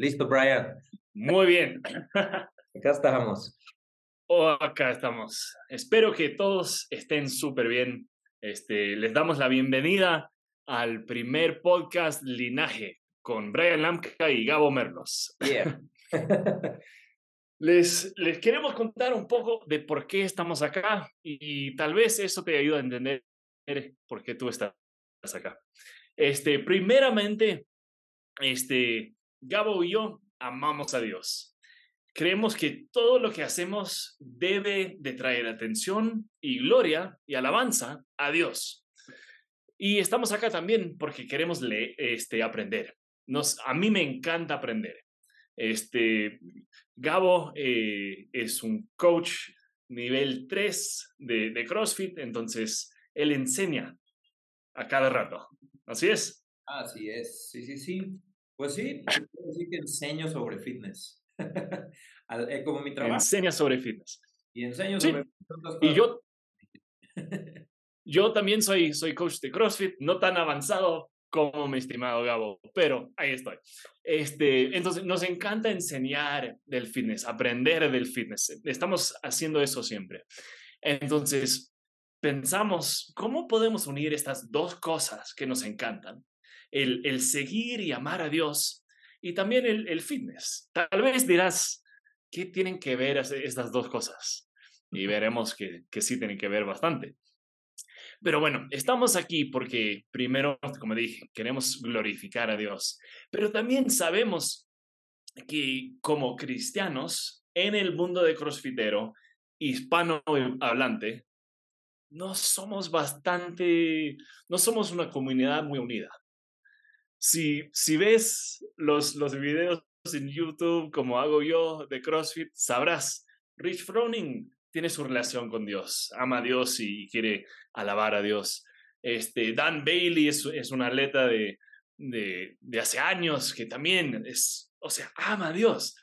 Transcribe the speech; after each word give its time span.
Listo, 0.00 0.28
Brian. 0.28 0.80
Muy 1.12 1.46
bien. 1.46 1.82
Acá 2.14 2.90
estamos. 2.92 3.58
Oh, 4.28 4.48
acá 4.48 4.92
estamos. 4.92 5.56
Espero 5.68 6.12
que 6.12 6.28
todos 6.28 6.86
estén 6.90 7.28
súper 7.28 7.66
bien. 7.66 8.08
Este, 8.40 8.94
les 8.94 9.12
damos 9.12 9.38
la 9.38 9.48
bienvenida 9.48 10.30
al 10.68 11.04
primer 11.04 11.62
podcast 11.62 12.22
Linaje 12.22 13.00
con 13.22 13.50
Brian 13.50 13.82
Lamka 13.82 14.30
y 14.30 14.46
Gabo 14.46 14.70
Merlos. 14.70 15.36
Yeah. 15.40 15.80
les, 17.58 18.12
les 18.16 18.38
queremos 18.38 18.74
contar 18.74 19.12
un 19.14 19.26
poco 19.26 19.64
de 19.66 19.80
por 19.80 20.06
qué 20.06 20.22
estamos 20.22 20.62
acá 20.62 21.10
y, 21.24 21.74
tal 21.74 21.94
vez 21.94 22.20
eso 22.20 22.44
te 22.44 22.56
ayude 22.56 22.76
a 22.76 22.80
entender 22.80 23.24
por 24.06 24.22
qué 24.22 24.36
tú 24.36 24.48
estás 24.48 24.72
acá. 25.34 25.58
Este, 26.16 26.60
primeramente, 26.60 27.66
este, 28.40 29.17
Gabo 29.40 29.82
y 29.84 29.92
yo 29.92 30.20
amamos 30.38 30.94
a 30.94 31.00
Dios. 31.00 31.56
Creemos 32.14 32.56
que 32.56 32.86
todo 32.90 33.18
lo 33.18 33.30
que 33.30 33.42
hacemos 33.42 34.16
debe 34.18 34.96
de 34.98 35.12
traer 35.12 35.46
atención 35.46 36.28
y 36.40 36.58
gloria 36.58 37.16
y 37.26 37.34
alabanza 37.34 38.04
a 38.16 38.30
Dios. 38.32 38.84
Y 39.76 39.98
estamos 39.98 40.32
acá 40.32 40.50
también 40.50 40.96
porque 40.98 41.26
queremos 41.26 41.62
este, 41.96 42.42
aprender. 42.42 42.96
Nos, 43.26 43.58
a 43.64 43.74
mí 43.74 43.90
me 43.90 44.02
encanta 44.02 44.54
aprender. 44.54 45.04
Este, 45.56 46.40
Gabo 46.96 47.52
eh, 47.54 48.28
es 48.32 48.62
un 48.62 48.90
coach 48.96 49.32
nivel 49.88 50.46
3 50.48 51.14
de, 51.18 51.50
de 51.50 51.64
CrossFit, 51.64 52.18
entonces 52.18 52.92
él 53.14 53.32
enseña 53.32 53.96
a 54.74 54.88
cada 54.88 55.08
rato. 55.08 55.48
¿Así 55.86 56.08
es? 56.08 56.44
Así 56.66 57.08
es, 57.08 57.50
sí, 57.50 57.64
sí, 57.64 57.78
sí. 57.78 58.20
Pues 58.58 58.74
sí, 58.74 59.04
sí 59.56 59.70
que 59.70 59.76
enseño 59.76 60.28
sobre 60.28 60.58
fitness. 60.58 61.24
Eh, 62.50 62.62
como 62.62 62.82
mi 62.82 62.92
trabajo. 62.94 63.14
Enseña 63.14 63.50
sobre 63.50 63.78
fitness. 63.78 64.20
Y 64.52 64.64
enseño 64.64 65.00
sobre 65.00 65.24
Y 65.80 65.94
yo, 65.94 66.22
yo 68.04 68.34
también 68.34 68.60
soy, 68.60 68.92
soy 68.92 69.14
coach 69.14 69.40
de 69.40 69.50
CrossFit, 69.50 69.94
no 70.00 70.18
tan 70.18 70.36
avanzado 70.36 71.10
como 71.30 71.66
mi 71.68 71.78
estimado 71.78 72.22
Gabo, 72.24 72.60
pero 72.74 73.12
ahí 73.16 73.30
estoy. 73.30 73.56
Este, 74.04 74.76
entonces, 74.76 75.04
nos 75.04 75.22
encanta 75.22 75.70
enseñar 75.70 76.58
del 76.66 76.86
fitness, 76.86 77.24
aprender 77.24 77.90
del 77.90 78.04
fitness. 78.04 78.60
Estamos 78.62 79.16
haciendo 79.22 79.62
eso 79.62 79.82
siempre. 79.82 80.24
Entonces, 80.82 81.74
pensamos, 82.20 83.10
¿cómo 83.16 83.48
podemos 83.48 83.86
unir 83.86 84.12
estas 84.12 84.50
dos 84.50 84.74
cosas 84.74 85.32
que 85.32 85.46
nos 85.46 85.62
encantan? 85.62 86.22
El, 86.70 87.04
el 87.04 87.20
seguir 87.20 87.80
y 87.80 87.92
amar 87.92 88.22
a 88.22 88.28
Dios 88.28 88.84
y 89.20 89.34
también 89.34 89.66
el, 89.66 89.88
el 89.88 90.00
fitness. 90.00 90.70
Tal 90.72 91.02
vez 91.02 91.26
dirás, 91.26 91.82
¿qué 92.30 92.46
tienen 92.46 92.78
que 92.78 92.96
ver 92.96 93.18
estas 93.18 93.72
dos 93.72 93.88
cosas? 93.88 94.50
Y 94.90 95.06
veremos 95.06 95.54
que, 95.54 95.84
que 95.90 96.00
sí 96.00 96.18
tienen 96.18 96.38
que 96.38 96.48
ver 96.48 96.64
bastante. 96.64 97.16
Pero 98.22 98.40
bueno, 98.40 98.66
estamos 98.70 99.16
aquí 99.16 99.44
porque 99.44 100.04
primero, 100.10 100.58
como 100.80 100.94
dije, 100.94 101.30
queremos 101.32 101.80
glorificar 101.80 102.50
a 102.50 102.56
Dios, 102.56 102.98
pero 103.30 103.52
también 103.52 103.90
sabemos 103.90 104.68
que 105.46 105.92
como 106.00 106.34
cristianos 106.34 107.44
en 107.54 107.74
el 107.76 107.94
mundo 107.94 108.22
de 108.22 108.34
crossfitero 108.34 109.14
hispano 109.60 110.22
hablante, 110.60 111.26
no 112.10 112.34
somos 112.34 112.90
bastante, 112.90 114.16
no 114.48 114.58
somos 114.58 114.90
una 114.90 115.10
comunidad 115.10 115.62
muy 115.62 115.78
unida 115.78 116.10
si, 117.18 117.68
si 117.72 117.96
ves 117.96 118.64
los, 118.76 119.14
los 119.16 119.38
videos 119.38 119.82
en 120.12 120.28
YouTube 120.28 120.90
como 120.90 121.20
hago 121.20 121.42
yo 121.42 121.86
de 121.86 122.00
CrossFit, 122.00 122.50
sabrás, 122.54 123.26
Rich 123.56 123.84
Froning 123.84 124.50
tiene 124.70 124.88
su 124.88 125.04
relación 125.04 125.50
con 125.50 125.66
Dios, 125.66 126.12
ama 126.16 126.38
a 126.38 126.42
Dios 126.42 126.78
y 126.80 127.08
quiere 127.08 127.46
alabar 127.72 128.14
a 128.14 128.22
Dios. 128.22 128.64
Este, 129.02 129.52
Dan 129.52 129.84
Bailey 129.84 130.28
es, 130.28 130.44
es 130.46 130.70
un 130.70 130.82
atleta 130.82 131.26
de, 131.26 131.58
de, 131.96 132.56
de, 132.60 132.80
hace 132.80 132.98
años 132.98 133.54
que 133.54 133.66
también 133.66 134.24
es, 134.26 134.72
o 134.78 134.90
sea, 134.90 135.10
ama 135.16 135.48
a 135.48 135.52
Dios. 135.52 135.96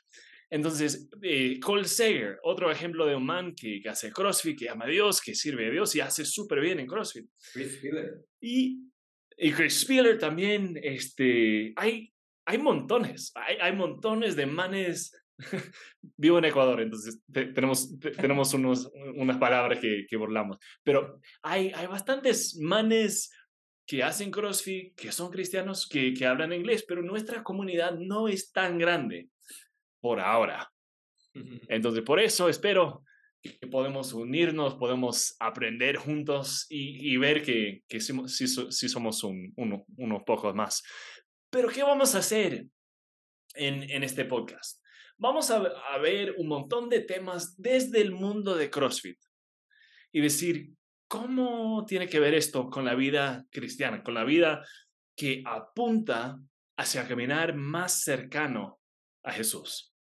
Entonces, 0.48 1.08
eh, 1.22 1.58
Cole 1.58 1.84
Sager, 1.84 2.38
otro 2.44 2.70
ejemplo 2.70 3.06
de 3.06 3.16
un 3.16 3.26
man 3.26 3.54
que, 3.54 3.80
que, 3.82 3.88
hace 3.88 4.12
CrossFit, 4.12 4.58
que 4.58 4.70
ama 4.70 4.84
a 4.84 4.88
Dios, 4.88 5.20
que 5.20 5.34
sirve 5.34 5.66
a 5.66 5.70
Dios 5.70 5.94
y 5.96 6.00
hace 6.00 6.24
súper 6.24 6.60
bien 6.60 6.78
en 6.78 6.86
CrossFit. 6.86 7.26
Y 8.40 8.86
y 9.36 9.52
Chris 9.52 9.80
Spiller 9.80 10.18
también, 10.18 10.78
este, 10.82 11.72
hay, 11.76 12.12
hay 12.46 12.58
montones, 12.58 13.32
hay, 13.34 13.56
hay 13.60 13.72
montones 13.74 14.36
de 14.36 14.46
manes. 14.46 15.12
Vivo 16.16 16.38
en 16.38 16.46
Ecuador, 16.46 16.80
entonces 16.80 17.20
tenemos, 17.30 17.98
tenemos 17.98 18.54
unos, 18.54 18.90
unas 19.16 19.36
palabras 19.36 19.78
que, 19.80 20.06
que 20.08 20.16
burlamos, 20.16 20.56
pero 20.82 21.20
hay, 21.42 21.70
hay 21.74 21.86
bastantes 21.86 22.58
manes 22.58 23.30
que 23.86 24.02
hacen 24.02 24.30
CrossFit, 24.30 24.94
que 24.94 25.12
son 25.12 25.30
cristianos, 25.30 25.86
que, 25.86 26.14
que 26.14 26.26
hablan 26.26 26.52
inglés, 26.52 26.84
pero 26.88 27.02
nuestra 27.02 27.42
comunidad 27.42 27.96
no 27.98 28.28
es 28.28 28.50
tan 28.50 28.78
grande 28.78 29.28
por 30.00 30.20
ahora. 30.20 30.72
Entonces, 31.68 32.02
por 32.02 32.18
eso 32.18 32.48
espero 32.48 33.04
que 33.48 33.66
podemos 33.66 34.12
unirnos, 34.12 34.74
podemos 34.74 35.36
aprender 35.40 35.96
juntos 35.96 36.66
y, 36.68 37.16
ver 37.16 37.42
que, 37.42 37.82
que 37.88 38.00
sí, 38.00 38.14
sí, 38.28 38.88
somos 38.88 39.24
un, 39.24 39.52
uno, 39.56 39.84
unos 39.96 40.22
pocos 40.24 40.54
más. 40.54 40.82
Pero, 41.50 41.68
¿qué 41.68 41.82
vamos 41.82 42.14
a 42.14 42.18
hacer 42.18 42.66
en, 43.54 43.90
en 43.90 44.02
este 44.02 44.24
podcast? 44.24 44.82
Vamos 45.18 45.50
a, 45.50 45.56
a 45.58 45.98
ver 45.98 46.34
un 46.36 46.48
montón 46.48 46.88
de 46.88 47.00
temas 47.00 47.56
desde 47.56 48.00
el 48.00 48.12
mundo 48.12 48.54
de 48.54 48.70
CrossFit 48.70 49.18
y 50.12 50.20
decir, 50.20 50.72
¿cómo 51.08 51.84
tiene 51.86 52.08
que 52.08 52.20
ver 52.20 52.34
esto 52.34 52.68
con 52.68 52.84
la 52.84 52.94
vida 52.94 53.46
cristiana, 53.50 54.02
con 54.02 54.14
la 54.14 54.24
vida 54.24 54.64
que 55.16 55.42
apunta 55.46 56.38
hacia 56.76 57.08
caminar 57.08 57.54
más 57.54 58.02
cercano 58.02 58.78
a 59.22 59.32
Jesús? 59.32 59.95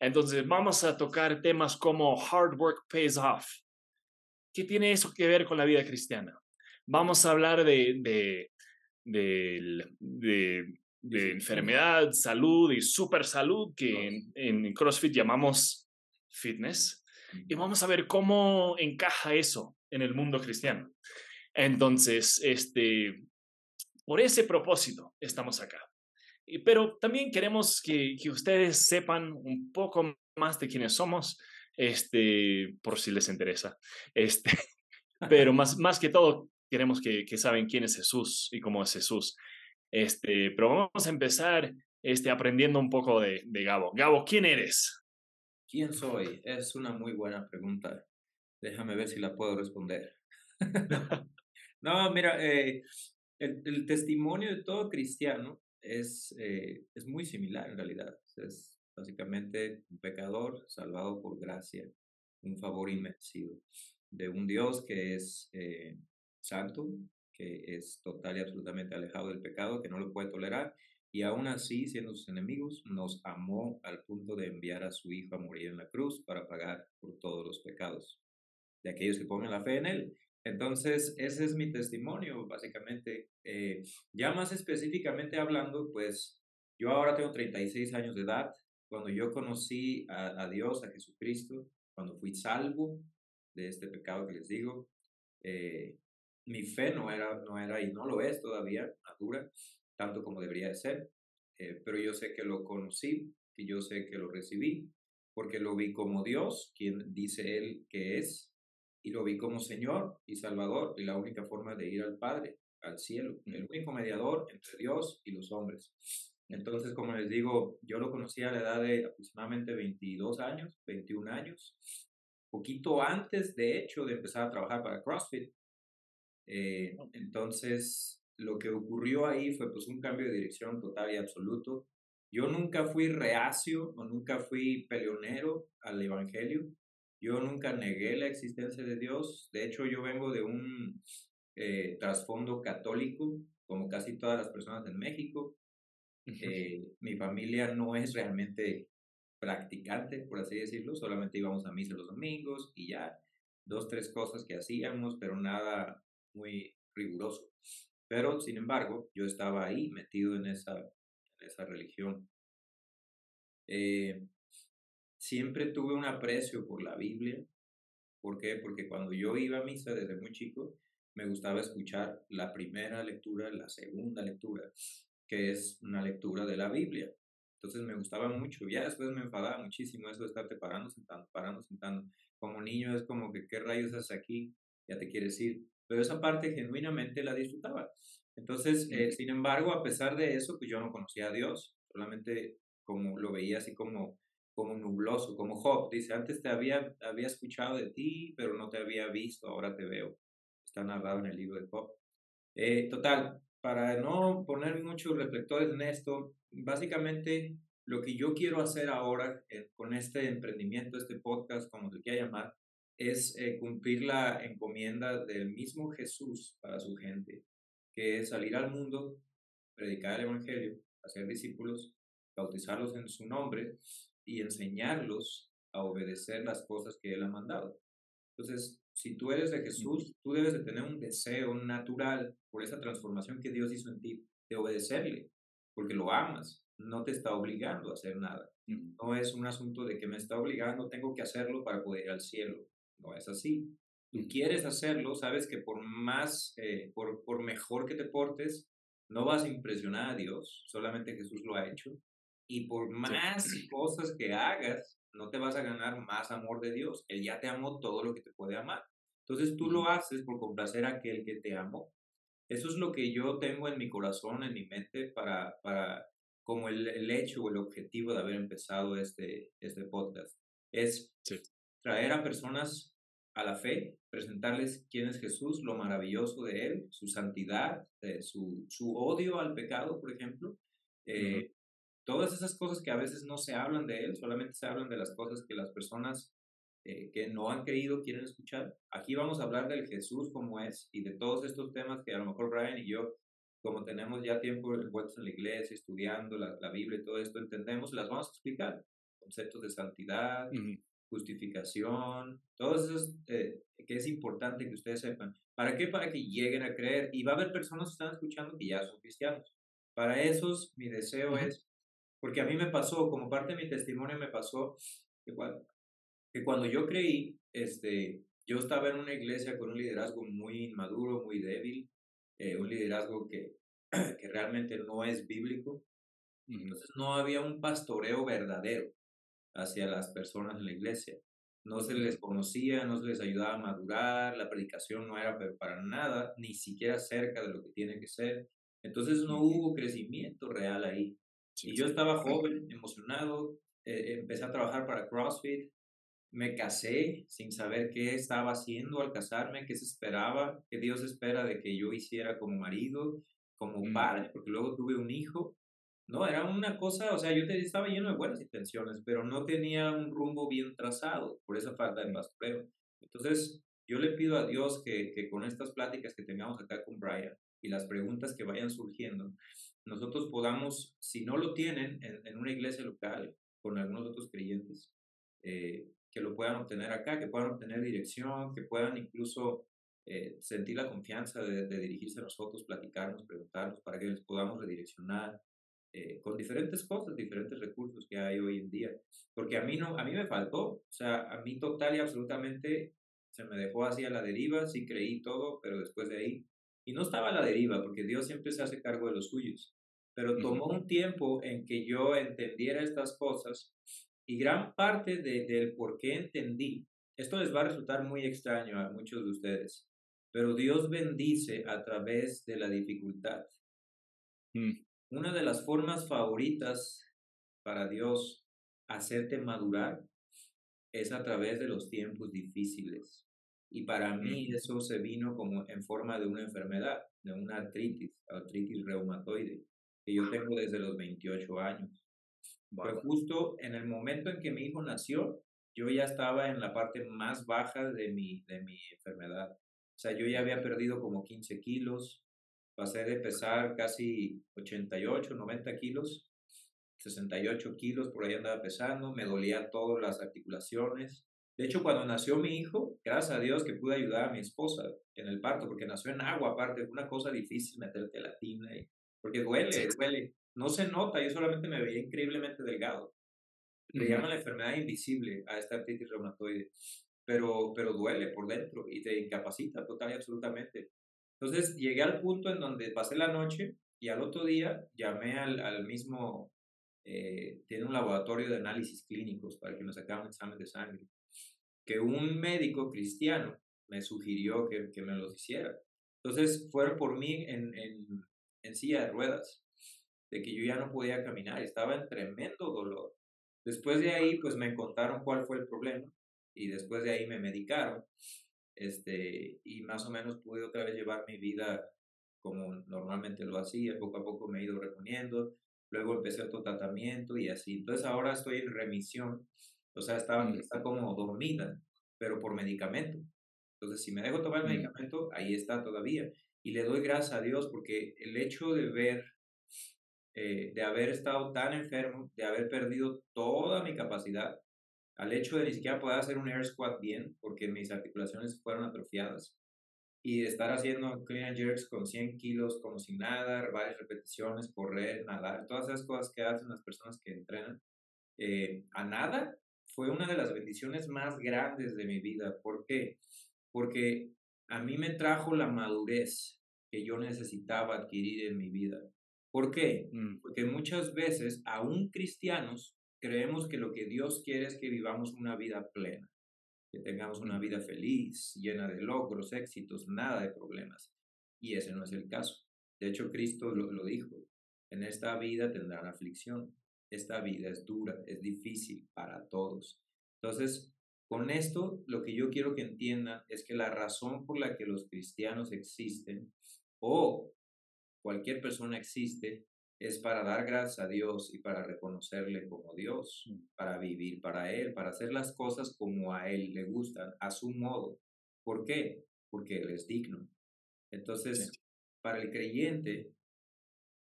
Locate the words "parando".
180.56-180.90, 181.32-181.64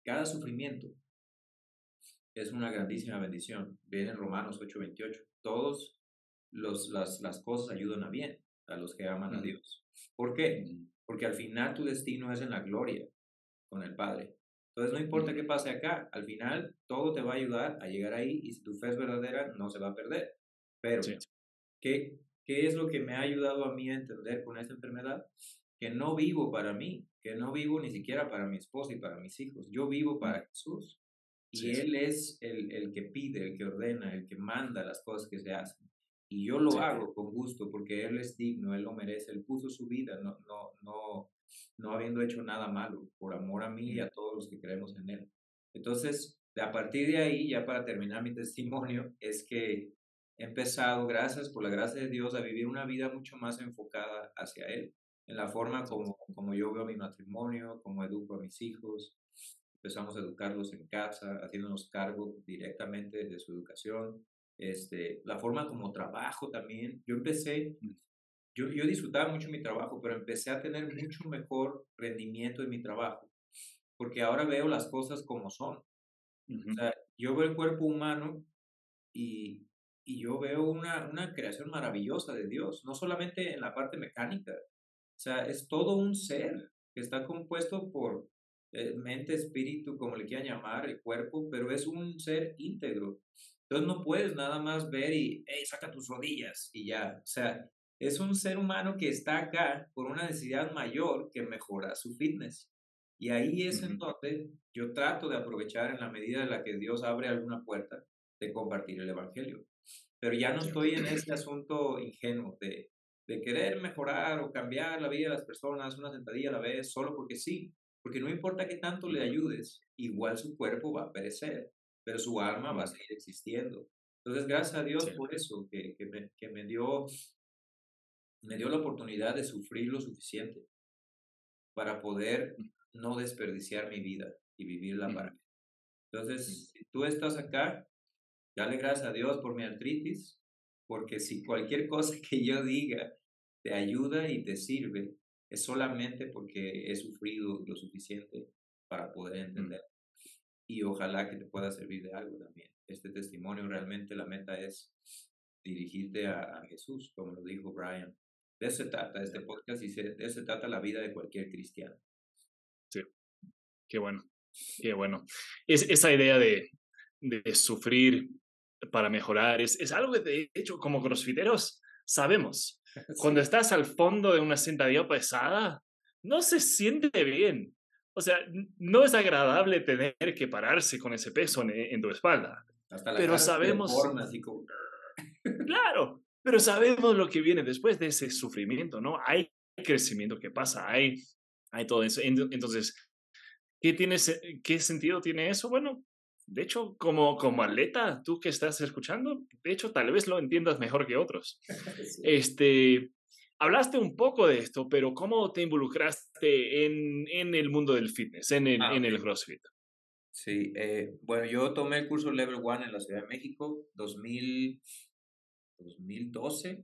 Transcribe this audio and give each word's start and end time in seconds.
cada 0.06 0.26
sufrimiento 0.26 0.88
es 2.36 2.52
una 2.52 2.72
grandísima 2.72 3.20
bendición. 3.20 3.80
Viene 3.88 4.12
en 4.12 4.18
Romanos 4.18 4.60
8:28. 4.60 5.22
Todos 5.42 5.98
los, 6.54 6.90
las, 6.90 7.22
las 7.22 7.42
cosas 7.42 7.76
ayudan 7.76 8.04
a 8.04 8.10
bien 8.10 8.40
a 8.68 8.78
los 8.78 8.96
que 8.96 9.08
aman 9.08 9.36
a 9.36 9.40
mm. 9.40 9.44
Dios. 9.44 9.84
¿Por 10.16 10.34
qué? 10.34 10.62
Mm. 10.62 10.88
Porque 11.06 11.26
al 11.26 11.34
final 11.34 11.74
tu 11.74 11.84
destino 11.84 12.32
es 12.32 12.42
en 12.42 12.52
la 12.52 12.62
gloria 12.62 13.08
con 13.70 13.84
el 13.84 13.96
Padre. 13.96 14.36
Entonces, 14.76 14.94
no 14.94 15.06
importa 15.06 15.34
qué 15.34 15.44
pase 15.44 15.70
acá, 15.70 16.10
al 16.12 16.26
final 16.26 16.76
todo 16.88 17.14
te 17.14 17.22
va 17.22 17.34
a 17.34 17.36
ayudar 17.36 17.78
a 17.82 17.88
llegar 17.88 18.14
ahí 18.14 18.40
y 18.44 18.54
si 18.54 18.64
tu 18.64 18.74
fe 18.74 18.90
es 18.90 18.98
verdadera, 18.98 19.54
no 19.56 19.70
se 19.70 19.78
va 19.78 19.90
a 19.90 19.96
perder. 19.96 20.36
Pero, 20.82 21.02
¿qué, 21.80 22.18
¿qué 22.44 22.66
es 22.66 22.74
lo 22.74 22.88
que 22.88 23.00
me 23.00 23.14
ha 23.14 23.22
ayudado 23.22 23.66
a 23.66 23.76
mí 23.76 23.90
a 23.92 23.96
entender 23.96 24.44
con 24.44 24.58
esta 24.58 24.74
enfermedad? 24.74 25.28
Que 25.80 25.92
no 25.92 26.16
vivo 26.16 26.52
para 26.52 26.74
mí, 26.74 27.06
que 27.22 27.36
no 27.36 27.52
vivo 27.52 27.80
ni 27.80 27.92
siquiera 27.92 28.32
para 28.32 28.48
mi 28.48 28.58
esposa 28.58 28.94
y 28.94 29.00
para 29.00 29.20
mis 29.20 29.40
hijos. 29.40 29.68
Yo 29.70 29.88
vivo 29.88 30.20
para 30.20 30.42
Jesús. 30.48 31.00
Y 31.52 31.70
Él 31.70 31.94
es 31.96 32.40
el, 32.42 32.72
el 32.72 32.92
que 32.94 33.04
pide, 33.04 33.52
el 33.52 33.58
que 33.58 33.66
ordena, 33.66 34.12
el 34.12 34.28
que 34.28 34.36
manda 34.38 34.84
las 34.84 35.04
cosas 35.04 35.30
que 35.30 35.38
se 35.38 35.54
hacen. 35.54 35.88
Y 36.34 36.46
yo 36.48 36.58
lo 36.58 36.80
hago 36.80 37.14
con 37.14 37.32
gusto 37.32 37.70
porque 37.70 38.06
Él 38.06 38.18
es 38.18 38.36
digno, 38.36 38.74
Él 38.74 38.82
lo 38.82 38.94
merece, 38.94 39.32
Él 39.32 39.44
puso 39.44 39.70
su 39.70 39.86
vida, 39.86 40.20
no, 40.20 40.40
no, 40.48 40.72
no, 40.82 41.30
no 41.78 41.92
habiendo 41.92 42.24
hecho 42.24 42.42
nada 42.42 42.68
malo, 42.68 43.08
por 43.20 43.36
amor 43.36 43.62
a 43.62 43.70
mí 43.70 43.92
y 43.92 44.00
a 44.00 44.10
todos 44.10 44.34
los 44.38 44.48
que 44.50 44.60
creemos 44.60 44.96
en 44.98 45.10
Él. 45.12 45.30
Entonces, 45.76 46.40
a 46.60 46.72
partir 46.72 47.08
de 47.12 47.20
ahí, 47.20 47.50
ya 47.50 47.68
para 47.68 47.86
terminar 47.86 48.24
mi 48.24 48.34
testimonio, 48.34 49.14
es 49.20 49.46
que 49.48 49.94
he 50.40 50.44
empezado, 50.44 51.06
gracias 51.06 51.50
por 51.50 51.62
la 51.62 51.70
gracia 51.70 52.02
de 52.02 52.10
Dios, 52.10 52.34
a 52.34 52.42
vivir 52.42 52.66
una 52.66 52.86
vida 52.86 53.10
mucho 53.10 53.38
más 53.38 53.62
enfocada 53.62 54.34
hacia 54.36 54.66
Él, 54.66 54.92
en 55.28 55.38
la 55.38 55.50
forma 55.50 55.84
como, 55.86 56.18
como 56.34 56.56
yo 56.56 56.74
veo 56.74 56.84
mi 56.84 56.96
matrimonio, 56.96 57.80
como 57.84 58.04
educo 58.04 58.38
a 58.38 58.40
mis 58.40 58.60
hijos. 58.60 59.14
Empezamos 59.76 60.18
a 60.18 60.22
educarlos 60.22 60.74
en 60.74 60.88
casa, 60.88 61.42
haciéndonos 61.44 61.90
cargo 61.92 62.34
directamente 62.44 63.26
de 63.26 63.38
su 63.38 63.52
educación. 63.52 64.26
Este, 64.70 65.22
la 65.26 65.40
forma 65.40 65.68
como 65.68 65.92
trabajo 65.92 66.50
también. 66.50 67.04
Yo 67.06 67.16
empecé 67.16 67.78
yo, 68.56 68.70
yo 68.70 68.86
disfrutaba 68.86 69.32
mucho 69.32 69.50
mi 69.50 69.62
trabajo, 69.62 70.00
pero 70.02 70.16
empecé 70.16 70.52
a 70.52 70.62
tener 70.62 70.94
mucho 70.96 71.28
mejor 71.28 71.86
rendimiento 71.98 72.62
en 72.62 72.70
mi 72.70 72.82
trabajo, 72.82 73.30
porque 73.98 74.22
ahora 74.22 74.46
veo 74.46 74.68
las 74.68 74.90
cosas 74.90 75.24
como 75.24 75.50
son. 75.50 75.78
O 75.78 76.74
sea, 76.76 76.94
yo 77.18 77.36
veo 77.36 77.50
el 77.50 77.56
cuerpo 77.56 77.86
humano 77.86 78.44
y, 79.12 79.66
y 80.06 80.22
yo 80.22 80.40
veo 80.40 80.64
una, 80.70 81.10
una 81.10 81.34
creación 81.34 81.70
maravillosa 81.72 82.34
de 82.34 82.48
Dios, 82.48 82.84
no 82.86 82.94
solamente 82.94 83.54
en 83.54 83.62
la 83.62 83.74
parte 83.74 83.98
mecánica, 83.98 84.52
o 84.52 85.20
sea, 85.20 85.46
es 85.48 85.68
todo 85.68 85.96
un 85.96 86.16
ser 86.16 86.72
que 86.94 87.02
está 87.02 87.26
compuesto 87.26 87.92
por 87.92 88.28
eh, 88.74 88.94
mente, 88.96 89.34
espíritu, 89.36 89.98
como 89.98 90.16
le 90.16 90.26
quieran 90.26 90.48
llamar, 90.48 90.90
el 90.90 91.02
cuerpo, 91.02 91.48
pero 91.50 91.72
es 91.72 91.88
un 91.88 92.20
ser 92.20 92.56
íntegro. 92.58 93.20
Entonces 93.70 93.88
no 93.88 94.04
puedes 94.04 94.36
nada 94.36 94.60
más 94.60 94.90
ver 94.90 95.14
y, 95.14 95.44
hey, 95.48 95.66
saca 95.66 95.90
tus 95.90 96.08
rodillas 96.08 96.70
y 96.74 96.88
ya. 96.88 97.18
O 97.18 97.26
sea, 97.26 97.70
es 98.00 98.20
un 98.20 98.36
ser 98.36 98.58
humano 98.58 98.98
que 98.98 99.10
está 99.10 99.38
acá 99.38 99.90
por 99.94 100.08
una 100.08 100.28
necesidad 100.28 100.72
mayor 100.74 101.30
que 101.32 101.44
mejorar 101.44 101.96
su 101.96 102.16
fitness. 102.16 102.70
Y 103.20 103.30
ahí 103.30 103.68
es 103.68 103.82
en 103.84 103.98
donde 103.98 104.52
yo 104.74 104.92
trato 104.92 105.30
de 105.30 105.38
aprovechar 105.38 105.92
en 105.92 106.00
la 106.00 106.10
medida 106.10 106.44
en 106.44 106.50
la 106.50 106.64
que 106.64 106.78
Dios 106.78 107.04
abre 107.04 107.30
alguna 107.30 107.64
puerta 107.64 108.04
de 108.40 108.52
compartir 108.52 109.00
el 109.00 109.10
Evangelio. 109.10 109.66
Pero 110.20 110.36
ya 110.36 110.54
no 110.54 110.62
estoy 110.62 110.96
en 110.96 111.06
ese 111.06 111.32
asunto 111.32 112.00
ingenuo 112.00 112.58
de, 112.60 112.92
de 113.28 113.42
querer 113.42 113.82
mejorar 113.82 114.40
o 114.42 114.52
cambiar 114.52 115.02
la 115.02 115.08
vida 115.08 115.30
de 115.30 115.36
las 115.36 115.46
personas 115.46 115.98
una 115.98 116.12
sentadilla 116.12 116.50
a 116.50 116.54
la 116.54 116.60
vez 116.60 116.92
solo 116.92 117.16
porque 117.16 117.36
sí, 117.36 117.74
porque 118.02 118.20
no 118.20 118.30
importa 118.30 118.68
que 118.68 118.78
tanto 118.78 119.10
le 119.10 119.22
ayudes, 119.22 119.80
igual 119.98 120.38
su 120.38 120.58
cuerpo 120.58 120.92
va 120.92 121.04
a 121.04 121.12
perecer, 121.12 121.72
pero 122.04 122.20
su 122.20 122.40
alma 122.40 122.72
va 122.72 122.84
a 122.84 122.88
seguir 122.88 123.12
existiendo. 123.12 123.88
Entonces, 124.26 124.48
gracias 124.48 124.76
a 124.76 124.84
Dios 124.84 125.10
por 125.12 125.34
eso, 125.34 125.68
que, 125.70 125.96
que, 125.96 126.06
me, 126.06 126.30
que 126.38 126.50
me, 126.50 126.66
dio, 126.66 127.08
me 128.42 128.58
dio 128.58 128.70
la 128.70 128.78
oportunidad 128.78 129.36
de 129.36 129.44
sufrir 129.44 129.92
lo 129.92 130.00
suficiente 130.00 130.66
para 131.74 132.02
poder 132.02 132.56
no 132.94 133.18
desperdiciar 133.18 133.90
mi 133.90 134.00
vida 134.00 134.34
y 134.58 134.66
vivirla 134.66 135.10
para 135.14 135.32
mí. 135.32 135.40
Entonces, 136.12 136.70
si 136.72 136.84
tú 136.92 137.06
estás 137.06 137.38
acá, 137.38 137.88
dale 138.56 138.78
gracias 138.78 139.08
a 139.08 139.14
Dios 139.14 139.40
por 139.40 139.56
mi 139.56 139.64
artritis, 139.64 140.40
porque 140.88 141.20
si 141.20 141.44
cualquier 141.44 141.88
cosa 141.88 142.16
que 142.30 142.46
yo 142.46 142.64
diga 142.64 143.14
te 143.64 143.74
ayuda 143.74 144.30
y 144.30 144.44
te 144.44 144.56
sirve, 144.56 145.16
es 145.50 145.64
solamente 145.64 146.28
porque 146.28 146.92
he 146.92 146.96
sufrido 146.96 147.64
lo 147.66 147.76
suficiente 147.76 148.50
para 148.90 149.12
poder 149.12 149.48
entender. 149.48 149.82
Y 150.68 150.84
ojalá 150.84 151.30
que 151.30 151.38
te 151.38 151.46
pueda 151.46 151.72
servir 151.72 152.04
de 152.04 152.14
algo 152.14 152.38
también. 152.38 152.70
Este 152.88 153.10
testimonio 153.10 153.68
realmente 153.68 154.16
la 154.16 154.26
meta 154.26 154.60
es 154.60 154.94
dirigirte 155.64 156.28
a, 156.28 156.62
Jesús, 156.68 157.12
como 157.16 157.34
lo 157.34 157.44
dijo 157.44 157.74
Brian. 157.74 158.16
De 158.60 158.68
eso 158.68 158.84
se 158.84 158.90
trata 158.90 159.22
este 159.22 159.42
podcast 159.42 159.82
y 159.84 159.92
de 159.92 160.16
eso 160.20 160.40
se 160.40 160.46
trata 160.46 160.68
la 160.68 160.80
vida 160.80 161.02
de 161.02 161.14
cualquier 161.14 161.50
cristiano. 161.50 161.96
Sí, 162.90 163.02
qué 163.88 163.98
bueno, 163.98 164.30
qué 164.82 164.94
bueno. 164.94 165.26
Es, 165.68 165.90
esa 165.90 166.14
idea 166.14 166.38
de, 166.38 166.70
de 167.20 167.56
sufrir 167.56 168.30
para 168.92 169.10
mejorar 169.10 169.62
es, 169.62 169.80
es 169.80 169.92
algo 169.92 170.14
que 170.14 170.20
de 170.20 170.52
hecho 170.54 170.78
como 170.78 171.02
crossfiteros 171.02 171.82
sabemos. 172.06 172.82
Cuando 173.18 173.42
estás 173.42 173.72
al 173.72 173.86
fondo 173.86 174.34
de 174.34 174.40
una 174.40 174.58
sentadilla 174.58 175.08
pesada, 175.08 175.82
no 176.22 176.42
se 176.42 176.60
siente 176.60 177.24
bien. 177.24 177.76
O 178.14 178.22
sea, 178.22 178.38
no 178.78 179.04
es 179.04 179.14
agradable 179.14 179.80
tener 179.80 180.36
que 180.36 180.48
pararse 180.48 181.00
con 181.00 181.14
ese 181.14 181.32
peso 181.32 181.64
en, 181.64 182.02
tu 182.02 182.10
espalda. 182.10 182.66
pero 183.18 183.38
sabemos... 183.38 183.92
claro, 185.66 186.24
pero 186.44 186.60
sabemos 186.60 187.16
lo 187.16 187.30
que 187.30 187.42
viene 187.42 187.64
después 187.64 187.98
de 187.98 188.08
ese 188.08 188.30
sufrimiento, 188.30 189.02
¿no? 189.02 189.18
Hay 189.26 189.52
crecimiento 189.84 190.40
que 190.40 190.52
pasa, 190.52 190.90
hay, 190.90 191.24
hay 191.72 191.88
todo 191.88 192.04
eso. 192.04 192.22
Entonces, 192.22 192.96
¿qué, 193.82 193.94
tiene, 193.94 194.18
¿qué 194.64 194.80
sentido 194.80 195.22
tiene 195.22 195.50
eso? 195.50 195.70
Bueno, 195.70 196.04
de 196.46 196.62
hecho, 196.62 196.96
como, 196.98 197.38
como 197.38 197.64
atleta, 197.64 198.22
tú 198.24 198.40
que 198.40 198.50
estás 198.50 198.82
escuchando, 198.82 199.42
de 199.64 199.72
hecho, 199.72 199.92
tal 199.92 200.12
vez 200.12 200.28
lo 200.28 200.38
entiendas 200.38 200.80
mejor 200.80 201.08
que 201.08 201.16
otros. 201.16 201.62
Este, 202.24 203.10
hablaste 203.64 203.98
un 203.98 204.16
poco 204.16 204.48
de 204.48 204.60
esto, 204.60 204.90
pero 204.90 205.14
¿cómo 205.14 205.52
te 205.52 205.62
involucraste 205.62 206.86
en, 206.86 207.26
en 207.30 207.56
el 207.56 207.70
mundo 207.70 207.94
del 207.94 208.10
fitness, 208.10 208.52
en 208.52 208.68
el, 208.68 208.82
ah, 208.82 208.94
en 208.94 209.06
el 209.06 209.22
CrossFit? 209.22 209.62
Sí, 210.32 210.74
eh, 210.76 211.18
bueno, 211.22 211.46
yo 211.46 211.74
tomé 211.74 212.00
el 212.00 212.10
curso 212.10 212.32
Level 212.32 212.56
1 212.56 212.86
en 212.86 212.92
la 212.92 213.00
Ciudad 213.00 213.22
de 213.22 213.28
México, 213.28 213.88
2000, 213.94 214.82
2012, 215.78 216.84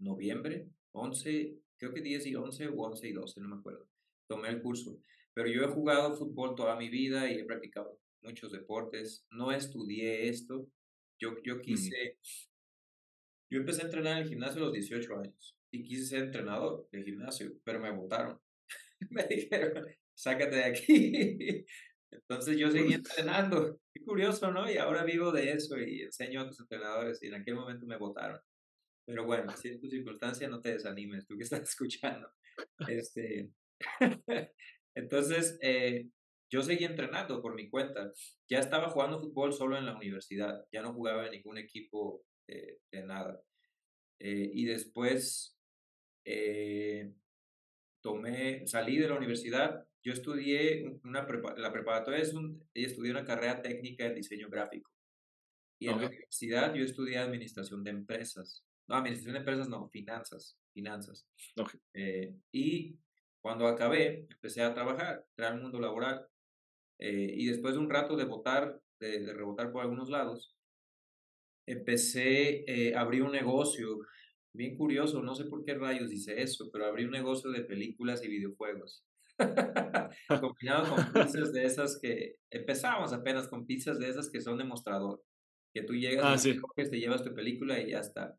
noviembre, 0.00 0.68
11, 0.92 1.56
creo 1.78 1.94
que 1.94 2.02
10 2.02 2.26
y 2.26 2.34
11 2.34 2.68
o 2.68 2.74
11 2.74 3.08
y 3.08 3.12
12, 3.12 3.40
no 3.40 3.48
me 3.48 3.56
acuerdo. 3.56 3.88
Tomé 4.28 4.48
el 4.48 4.60
curso. 4.60 5.00
Pero 5.32 5.48
yo 5.48 5.62
he 5.62 5.68
jugado 5.68 6.16
fútbol 6.16 6.54
toda 6.54 6.76
mi 6.76 6.90
vida 6.90 7.30
y 7.30 7.38
he 7.38 7.44
practicado 7.44 7.98
muchos 8.22 8.52
deportes, 8.52 9.24
no 9.30 9.52
estudié 9.52 10.28
esto, 10.28 10.68
yo, 11.18 11.36
yo 11.44 11.60
quise, 11.60 12.18
yo 13.50 13.60
empecé 13.60 13.82
a 13.82 13.84
entrenar 13.86 14.18
en 14.18 14.24
el 14.24 14.28
gimnasio 14.28 14.60
a 14.60 14.64
los 14.66 14.72
18 14.74 15.16
años 15.16 15.59
y 15.70 15.82
quise 15.82 16.06
ser 16.06 16.24
entrenador 16.24 16.88
de 16.90 17.02
gimnasio, 17.02 17.52
pero 17.64 17.80
me 17.80 17.90
votaron. 17.90 18.38
me 19.10 19.24
dijeron, 19.24 19.86
sácate 20.14 20.56
de 20.56 20.64
aquí. 20.64 21.66
Entonces 22.10 22.56
yo 22.58 22.70
seguí 22.70 22.94
entrenando. 22.94 23.80
Qué 23.94 24.02
curioso, 24.02 24.50
¿no? 24.50 24.70
Y 24.70 24.78
ahora 24.78 25.04
vivo 25.04 25.30
de 25.30 25.52
eso 25.52 25.78
y 25.78 26.02
enseño 26.02 26.40
a 26.40 26.42
otros 26.42 26.60
entrenadores 26.60 27.22
y 27.22 27.28
en 27.28 27.34
aquel 27.34 27.54
momento 27.54 27.86
me 27.86 27.96
votaron. 27.96 28.40
Pero 29.06 29.24
bueno, 29.24 29.56
si 29.56 29.68
es 29.68 29.80
tu 29.80 29.88
circunstancia, 29.88 30.48
no 30.48 30.60
te 30.60 30.72
desanimes, 30.72 31.26
tú 31.26 31.36
que 31.36 31.44
estás 31.44 31.62
escuchando. 31.68 32.28
Este, 32.88 33.50
entonces, 34.94 35.58
eh, 35.62 36.08
yo 36.52 36.62
seguí 36.62 36.84
entrenando 36.84 37.40
por 37.40 37.54
mi 37.54 37.70
cuenta. 37.70 38.12
Ya 38.48 38.58
estaba 38.58 38.90
jugando 38.90 39.20
fútbol 39.20 39.52
solo 39.52 39.78
en 39.78 39.86
la 39.86 39.96
universidad, 39.96 40.64
ya 40.72 40.82
no 40.82 40.92
jugaba 40.92 41.26
en 41.26 41.32
ningún 41.32 41.58
equipo 41.58 42.24
de 42.48 43.06
nada. 43.06 43.40
Eh, 44.20 44.50
y 44.52 44.66
después 44.66 45.56
eh, 46.24 47.12
tomé, 48.00 48.66
salí 48.66 48.98
de 48.98 49.08
la 49.08 49.16
universidad. 49.16 49.86
Yo 50.02 50.12
estudié 50.12 50.98
una 51.04 51.26
la 51.56 51.72
preparatoria, 51.72 52.20
es 52.20 52.32
un, 52.32 52.62
estudié 52.74 53.10
una 53.10 53.24
carrera 53.24 53.60
técnica 53.60 54.04
de 54.04 54.14
diseño 54.14 54.48
gráfico. 54.48 54.90
Y 55.78 55.88
en 55.88 55.98
la 55.98 56.08
universidad 56.08 56.74
yo 56.74 56.84
estudié 56.84 57.18
administración 57.18 57.82
de 57.82 57.90
empresas. 57.90 58.64
No, 58.86 58.96
administración 58.96 59.34
de 59.34 59.38
empresas 59.38 59.68
no, 59.68 59.88
finanzas. 59.88 60.58
Finanzas. 60.72 61.26
Eh, 61.94 62.34
y 62.52 62.98
cuando 63.40 63.66
acabé, 63.66 64.26
empecé 64.30 64.62
a 64.62 64.74
trabajar, 64.74 65.24
entrar 65.30 65.52
al 65.52 65.62
mundo 65.62 65.80
laboral. 65.80 66.26
Eh, 66.98 67.34
y 67.34 67.46
después 67.46 67.74
de 67.74 67.80
un 67.80 67.88
rato 67.88 68.16
de 68.16 68.24
votar, 68.24 68.78
de, 68.98 69.32
rebotar 69.32 69.72
por 69.72 69.82
algunos 69.82 70.10
lados, 70.10 70.54
empecé, 71.66 72.64
eh, 72.66 72.94
a 72.94 73.00
abrir 73.00 73.22
un 73.22 73.32
negocio 73.32 74.00
bien 74.52 74.76
curioso, 74.76 75.22
no 75.22 75.34
sé 75.34 75.44
por 75.44 75.64
qué 75.64 75.74
rayos 75.74 76.10
dice 76.10 76.40
eso, 76.40 76.70
pero 76.72 76.86
abrí 76.86 77.04
un 77.04 77.12
negocio 77.12 77.50
de 77.50 77.64
películas 77.64 78.24
y 78.24 78.28
videojuegos. 78.28 79.04
Combinado 80.40 80.94
con 80.94 81.12
pizzas 81.12 81.52
de 81.52 81.64
esas 81.64 81.98
que 82.00 82.36
empezamos 82.50 83.12
apenas 83.12 83.48
con 83.48 83.66
pizzas 83.66 83.98
de 83.98 84.08
esas 84.08 84.30
que 84.30 84.40
son 84.40 84.58
de 84.58 84.64
mostrador, 84.64 85.22
que 85.72 85.82
tú 85.82 85.94
llegas, 85.94 86.24
ah, 86.26 86.38
sí. 86.38 86.58
te 86.76 86.98
llevas 86.98 87.22
tu 87.22 87.34
película 87.34 87.80
y 87.80 87.90
ya 87.90 88.00
está. 88.00 88.36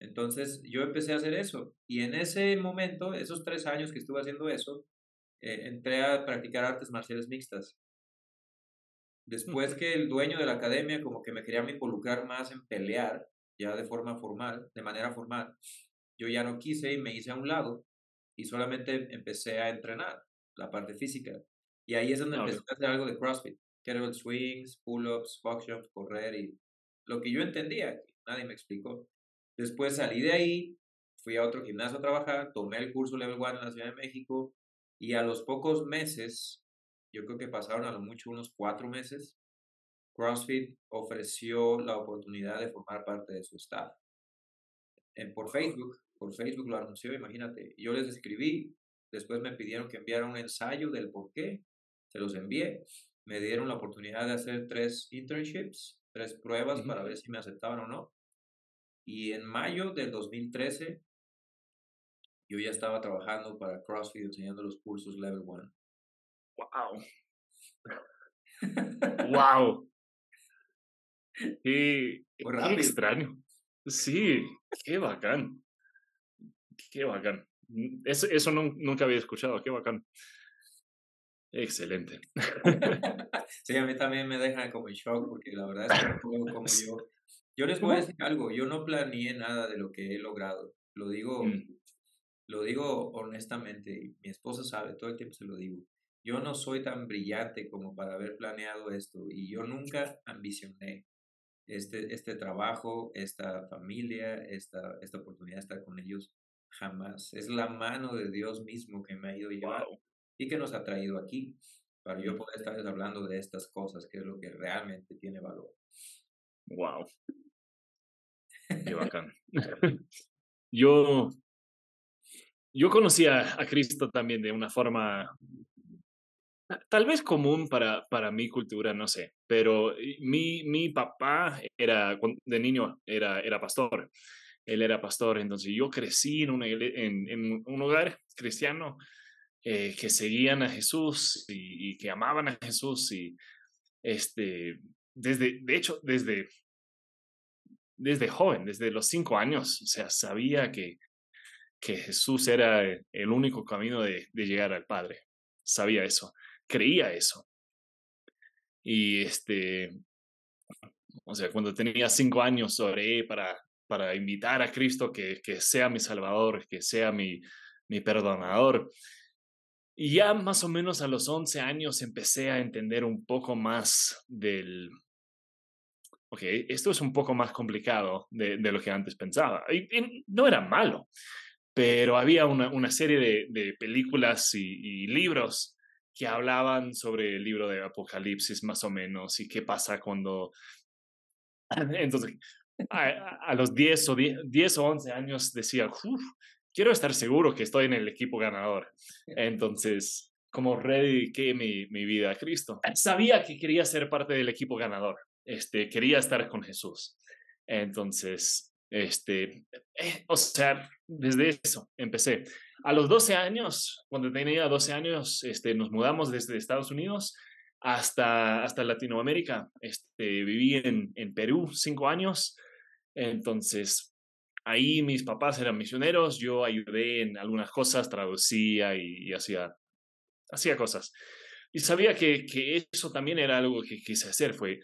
Entonces 0.00 0.62
yo 0.62 0.82
empecé 0.82 1.12
a 1.12 1.16
hacer 1.16 1.34
eso 1.34 1.74
y 1.88 2.02
en 2.02 2.14
ese 2.14 2.56
momento, 2.56 3.14
esos 3.14 3.44
tres 3.44 3.66
años 3.66 3.92
que 3.92 3.98
estuve 3.98 4.20
haciendo 4.20 4.48
eso, 4.48 4.84
eh, 5.42 5.66
entré 5.66 6.04
a 6.04 6.24
practicar 6.24 6.64
artes 6.64 6.90
marciales 6.90 7.28
mixtas. 7.28 7.76
Después 9.26 9.74
que 9.74 9.92
el 9.92 10.08
dueño 10.08 10.38
de 10.38 10.46
la 10.46 10.52
academia 10.52 11.02
como 11.02 11.22
que 11.22 11.32
me 11.32 11.42
quería 11.42 11.68
involucrar 11.68 12.26
más 12.26 12.50
en 12.52 12.64
pelear, 12.66 13.26
ya 13.58 13.74
de 13.74 13.84
forma 13.84 14.16
formal, 14.16 14.70
de 14.74 14.82
manera 14.82 15.12
formal, 15.12 15.54
yo 16.18 16.28
ya 16.28 16.44
no 16.44 16.58
quise 16.58 16.92
y 16.92 16.98
me 16.98 17.14
hice 17.14 17.30
a 17.30 17.34
un 17.34 17.48
lado 17.48 17.84
y 18.36 18.44
solamente 18.44 19.12
empecé 19.12 19.58
a 19.58 19.68
entrenar 19.68 20.22
la 20.56 20.70
parte 20.70 20.94
física. 20.94 21.32
Y 21.86 21.94
ahí 21.94 22.12
es 22.12 22.20
donde 22.20 22.36
empecé 22.36 22.58
a 22.58 22.74
hacer 22.74 22.86
algo 22.86 23.06
de 23.06 23.18
CrossFit, 23.18 23.58
kettlebell 23.84 24.14
swings, 24.14 24.78
pull-ups, 24.84 25.40
box 25.42 25.64
jumps, 25.66 25.88
correr 25.92 26.34
y 26.34 26.58
lo 27.06 27.20
que 27.20 27.32
yo 27.32 27.40
entendía, 27.40 28.00
nadie 28.26 28.44
me 28.44 28.52
explicó. 28.52 29.06
Después 29.56 29.96
salí 29.96 30.20
de 30.20 30.32
ahí, 30.32 30.78
fui 31.16 31.36
a 31.36 31.44
otro 31.44 31.64
gimnasio 31.64 31.98
a 31.98 32.02
trabajar, 32.02 32.52
tomé 32.52 32.78
el 32.78 32.92
curso 32.92 33.16
Level 33.16 33.38
1 33.38 33.48
en 33.48 33.64
la 33.64 33.72
Ciudad 33.72 33.88
de 33.88 33.94
México 33.94 34.52
y 35.00 35.14
a 35.14 35.22
los 35.22 35.42
pocos 35.42 35.84
meses 35.86 36.62
yo 37.12 37.24
creo 37.24 37.38
que 37.38 37.48
pasaron 37.48 37.84
a 37.84 37.92
lo 37.92 38.00
mucho 38.00 38.30
unos 38.30 38.52
cuatro 38.54 38.88
meses, 38.88 39.36
CrossFit 40.18 40.76
ofreció 40.88 41.78
la 41.78 41.96
oportunidad 41.96 42.58
de 42.58 42.72
formar 42.72 43.04
parte 43.04 43.34
de 43.34 43.44
su 43.44 43.54
staff. 43.54 43.92
En, 45.14 45.32
por 45.32 45.48
Facebook, 45.48 45.96
por 46.18 46.34
Facebook 46.34 46.68
lo 46.68 46.76
anunció, 46.76 47.14
imagínate. 47.14 47.72
Yo 47.78 47.92
les 47.92 48.08
escribí, 48.08 48.74
después 49.12 49.40
me 49.40 49.52
pidieron 49.52 49.86
que 49.86 49.98
enviara 49.98 50.26
un 50.26 50.36
ensayo 50.36 50.90
del 50.90 51.10
por 51.10 51.30
qué, 51.32 51.62
se 52.08 52.18
los 52.18 52.34
envié, 52.34 52.84
me 53.26 53.38
dieron 53.38 53.68
la 53.68 53.74
oportunidad 53.74 54.26
de 54.26 54.32
hacer 54.32 54.66
tres 54.66 55.06
internships, 55.12 56.00
tres 56.12 56.34
pruebas 56.34 56.80
para 56.82 57.04
ver 57.04 57.16
si 57.16 57.30
me 57.30 57.38
aceptaban 57.38 57.78
o 57.78 57.86
no. 57.86 58.12
Y 59.04 59.32
en 59.32 59.44
mayo 59.44 59.92
del 59.92 60.10
2013, 60.10 61.00
yo 62.48 62.58
ya 62.58 62.70
estaba 62.70 63.00
trabajando 63.00 63.56
para 63.56 63.84
CrossFit 63.84 64.24
enseñando 64.24 64.64
los 64.64 64.80
cursos 64.80 65.16
Level 65.16 65.42
1. 65.44 65.72
¡Wow! 66.56 67.04
¡Wow! 69.30 69.88
Qué, 71.62 72.24
qué 72.36 72.74
extraño. 72.74 73.36
Sí, 73.86 74.42
qué 74.84 74.98
bacán. 74.98 75.62
Qué 76.90 77.04
bacán. 77.04 77.46
Eso, 78.04 78.26
eso 78.30 78.50
nunca 78.52 79.04
había 79.04 79.18
escuchado, 79.18 79.62
qué 79.62 79.70
bacán. 79.70 80.04
Excelente. 81.52 82.20
sí, 83.64 83.76
a 83.76 83.86
mí 83.86 83.96
también 83.96 84.28
me 84.28 84.38
deja 84.38 84.70
como 84.70 84.88
en 84.88 84.94
shock 84.94 85.28
porque 85.28 85.52
la 85.52 85.66
verdad 85.66 85.86
es 85.90 86.12
que 86.14 86.20
como 86.20 86.66
yo. 86.66 87.10
Yo 87.56 87.66
les 87.66 87.80
voy 87.80 87.96
a 87.96 88.00
decir 88.00 88.14
algo, 88.20 88.52
yo 88.52 88.66
no 88.66 88.84
planeé 88.84 89.34
nada 89.34 89.66
de 89.66 89.78
lo 89.78 89.90
que 89.90 90.14
he 90.14 90.18
logrado. 90.18 90.74
Lo 90.94 91.08
digo, 91.08 91.44
mm. 91.44 91.78
lo 92.50 92.62
digo 92.62 93.10
honestamente, 93.10 94.14
mi 94.22 94.30
esposa 94.30 94.62
sabe, 94.62 94.94
todo 94.94 95.10
el 95.10 95.16
tiempo 95.16 95.34
se 95.34 95.44
lo 95.44 95.56
digo. 95.56 95.76
yo 96.22 96.38
no 96.38 96.54
soy 96.54 96.82
tan 96.82 97.08
brillante 97.08 97.68
como 97.68 97.96
para 97.96 98.14
haber 98.14 98.36
planeado 98.36 98.92
esto 98.92 99.26
y 99.28 99.50
yo 99.50 99.64
nunca 99.64 100.20
ambicioné 100.24 101.06
este, 101.68 102.12
este 102.12 102.34
trabajo, 102.34 103.12
esta 103.14 103.68
familia, 103.68 104.36
esta, 104.36 104.98
esta 105.02 105.18
oportunidad 105.18 105.56
de 105.56 105.60
estar 105.60 105.84
con 105.84 105.98
ellos, 105.98 106.32
jamás. 106.70 107.32
Es 107.34 107.48
la 107.48 107.68
mano 107.68 108.14
de 108.14 108.30
Dios 108.30 108.64
mismo 108.64 109.02
que 109.02 109.16
me 109.16 109.28
ha 109.30 109.36
ido 109.36 109.50
llevando 109.50 110.00
y 110.38 110.48
que 110.48 110.56
nos 110.56 110.72
ha 110.72 110.82
traído 110.82 111.18
aquí 111.18 111.56
para 112.02 112.20
yo 112.22 112.36
poder 112.36 112.56
estar 112.56 112.78
hablando 112.86 113.26
de 113.26 113.38
estas 113.38 113.68
cosas, 113.68 114.06
que 114.06 114.18
es 114.18 114.24
lo 114.24 114.40
que 114.40 114.50
realmente 114.50 115.14
tiene 115.16 115.40
valor. 115.40 115.70
Wow. 116.66 117.06
Qué 118.86 118.94
bacán. 118.94 119.32
yo, 120.72 121.30
yo 122.72 122.90
conocí 122.90 123.26
a, 123.26 123.60
a, 123.60 123.66
Cristo 123.66 124.10
también 124.10 124.40
de 124.42 124.52
una 124.52 124.70
forma 124.70 125.36
tal 126.88 127.06
vez 127.06 127.22
común 127.22 127.68
para, 127.68 128.06
para 128.08 128.30
mi 128.30 128.48
cultura, 128.48 128.92
no 128.92 129.08
sé, 129.08 129.34
pero 129.46 129.94
mi, 130.20 130.64
mi 130.64 130.90
papá 130.90 131.60
era, 131.76 132.18
de 132.44 132.60
niño, 132.60 133.00
era, 133.06 133.40
era 133.40 133.60
pastor. 133.60 134.10
Él 134.66 134.82
era 134.82 135.00
pastor, 135.00 135.38
entonces 135.38 135.72
yo 135.74 135.88
crecí 135.88 136.42
en, 136.42 136.62
en, 136.62 137.28
en 137.28 137.62
un 137.64 137.82
hogar 137.82 138.18
cristiano 138.36 138.98
eh, 139.64 139.96
que 139.98 140.10
seguían 140.10 140.62
a 140.62 140.68
Jesús 140.68 141.46
y, 141.48 141.90
y, 141.90 141.96
que 141.96 142.10
amaban 142.10 142.48
a 142.48 142.58
Jesús 142.62 143.10
y 143.12 143.34
este, 144.02 144.78
desde, 145.14 145.60
de 145.62 145.74
hecho, 145.74 146.00
desde, 146.02 146.48
desde 147.96 148.28
joven, 148.28 148.66
desde 148.66 148.90
los 148.90 149.08
cinco 149.08 149.38
años, 149.38 149.80
o 149.82 149.86
sea, 149.86 150.10
sabía 150.10 150.70
que, 150.70 150.98
que 151.80 151.96
Jesús 151.96 152.46
era 152.46 152.82
el 152.82 153.32
único 153.32 153.64
camino 153.64 154.02
de, 154.02 154.28
de 154.32 154.46
llegar 154.46 154.72
al 154.74 154.84
Padre. 154.84 155.22
Sabía 155.62 156.04
eso, 156.04 156.32
creía 156.68 157.12
eso. 157.12 157.46
Y 158.84 159.22
este, 159.22 159.90
o 161.24 161.34
sea, 161.34 161.50
cuando 161.50 161.74
tenía 161.74 162.08
cinco 162.08 162.42
años 162.42 162.78
oré 162.80 163.24
para, 163.24 163.58
para 163.86 164.14
invitar 164.14 164.62
a 164.62 164.70
Cristo 164.70 165.10
que, 165.10 165.40
que 165.42 165.60
sea 165.60 165.88
mi 165.88 165.98
Salvador, 165.98 166.66
que 166.68 166.80
sea 166.80 167.10
mi, 167.10 167.40
mi 167.88 168.00
perdonador. 168.00 168.92
Y 169.96 170.14
ya 170.14 170.32
más 170.32 170.62
o 170.62 170.68
menos 170.68 171.02
a 171.02 171.08
los 171.08 171.28
11 171.28 171.60
años 171.60 172.02
empecé 172.02 172.50
a 172.50 172.60
entender 172.60 173.04
un 173.04 173.24
poco 173.24 173.56
más 173.56 174.24
del, 174.28 174.90
ok, 176.30 176.42
esto 176.68 176.90
es 176.90 177.00
un 177.00 177.12
poco 177.12 177.34
más 177.34 177.52
complicado 177.52 178.26
de, 178.30 178.58
lo 178.58 178.80
que 178.80 178.90
antes 178.90 179.16
pensaba. 179.16 179.64
Y, 179.72 180.24
no 180.28 180.46
era 180.46 180.60
malo, 180.60 181.08
pero 181.74 182.16
había 182.16 182.46
una, 182.46 182.68
una 182.68 182.90
serie 182.90 183.48
de, 183.50 183.74
películas 183.78 184.54
y, 184.54 185.06
libros 185.06 185.76
que 186.18 186.26
hablaban 186.26 186.94
sobre 186.94 187.36
el 187.36 187.44
libro 187.44 187.68
de 187.68 187.82
Apocalipsis 187.82 188.64
más 188.64 188.82
o 188.82 188.90
menos 188.90 189.38
y 189.38 189.48
qué 189.48 189.62
pasa 189.62 190.00
cuando... 190.00 190.52
Entonces, 191.94 192.36
a, 192.90 193.54
los 193.54 193.72
10 193.72 194.08
o, 194.08 194.16
10, 194.16 194.38
10 194.46 194.78
o 194.78 194.84
11 194.86 195.12
años 195.12 195.52
decía, 195.52 195.88
quiero 196.74 196.90
estar 196.90 197.14
seguro 197.14 197.54
que 197.54 197.62
estoy 197.62 197.84
en 197.84 197.92
el 197.92 198.08
equipo 198.08 198.38
ganador. 198.38 198.88
Entonces, 199.28 200.34
como 200.50 200.76
redediqué 200.76 201.54
mi, 201.54 201.86
mi 201.86 202.04
vida 202.04 202.32
a 202.32 202.36
Cristo. 202.36 202.80
Sabía 202.94 203.44
que 203.44 203.56
quería 203.56 203.84
ser 203.84 204.08
parte 204.08 204.34
del 204.34 204.48
equipo 204.48 204.76
ganador. 204.76 205.18
Este, 205.44 205.88
quería 205.88 206.18
estar 206.18 206.48
con 206.48 206.62
Jesús. 206.62 207.16
Entonces, 207.66 208.74
este, 208.90 209.64
eh, 209.94 210.24
o 210.26 210.36
sea, 210.36 210.90
desde 211.06 211.60
eso 211.62 211.90
empecé. 211.96 212.44
A 212.84 212.92
los 212.92 213.08
12 213.08 213.34
años, 213.34 214.04
cuando 214.08 214.30
tenía 214.30 214.68
12 214.68 214.92
años, 214.92 215.42
este, 215.44 215.74
nos 215.74 215.90
mudamos 215.90 216.30
desde 216.30 216.56
Estados 216.56 216.90
Unidos 216.90 217.36
hasta, 217.80 218.62
hasta 218.62 218.84
Latinoamérica. 218.84 219.68
Este, 219.80 220.44
viví 220.44 220.76
en, 220.76 221.12
en 221.16 221.34
Perú 221.34 221.70
cinco 221.72 222.08
años. 222.08 222.56
Entonces, 223.14 224.14
ahí 224.64 225.02
mis 225.02 225.24
papás 225.24 225.58
eran 225.60 225.76
misioneros, 225.76 226.38
yo 226.38 226.64
ayudé 226.64 227.22
en 227.22 227.38
algunas 227.38 227.70
cosas, 227.70 228.08
traducía 228.08 228.94
y, 228.94 229.28
y 229.28 229.32
hacía, 229.32 229.74
hacía 230.50 230.76
cosas. 230.76 231.12
Y 231.72 231.80
sabía 231.80 232.14
que, 232.14 232.46
que, 232.46 232.86
eso 232.92 233.10
también 233.10 233.38
era 233.38 233.58
algo 233.58 233.82
que 233.82 233.98
quise 233.98 234.28
hacer, 234.28 234.54
fue, 234.54 234.80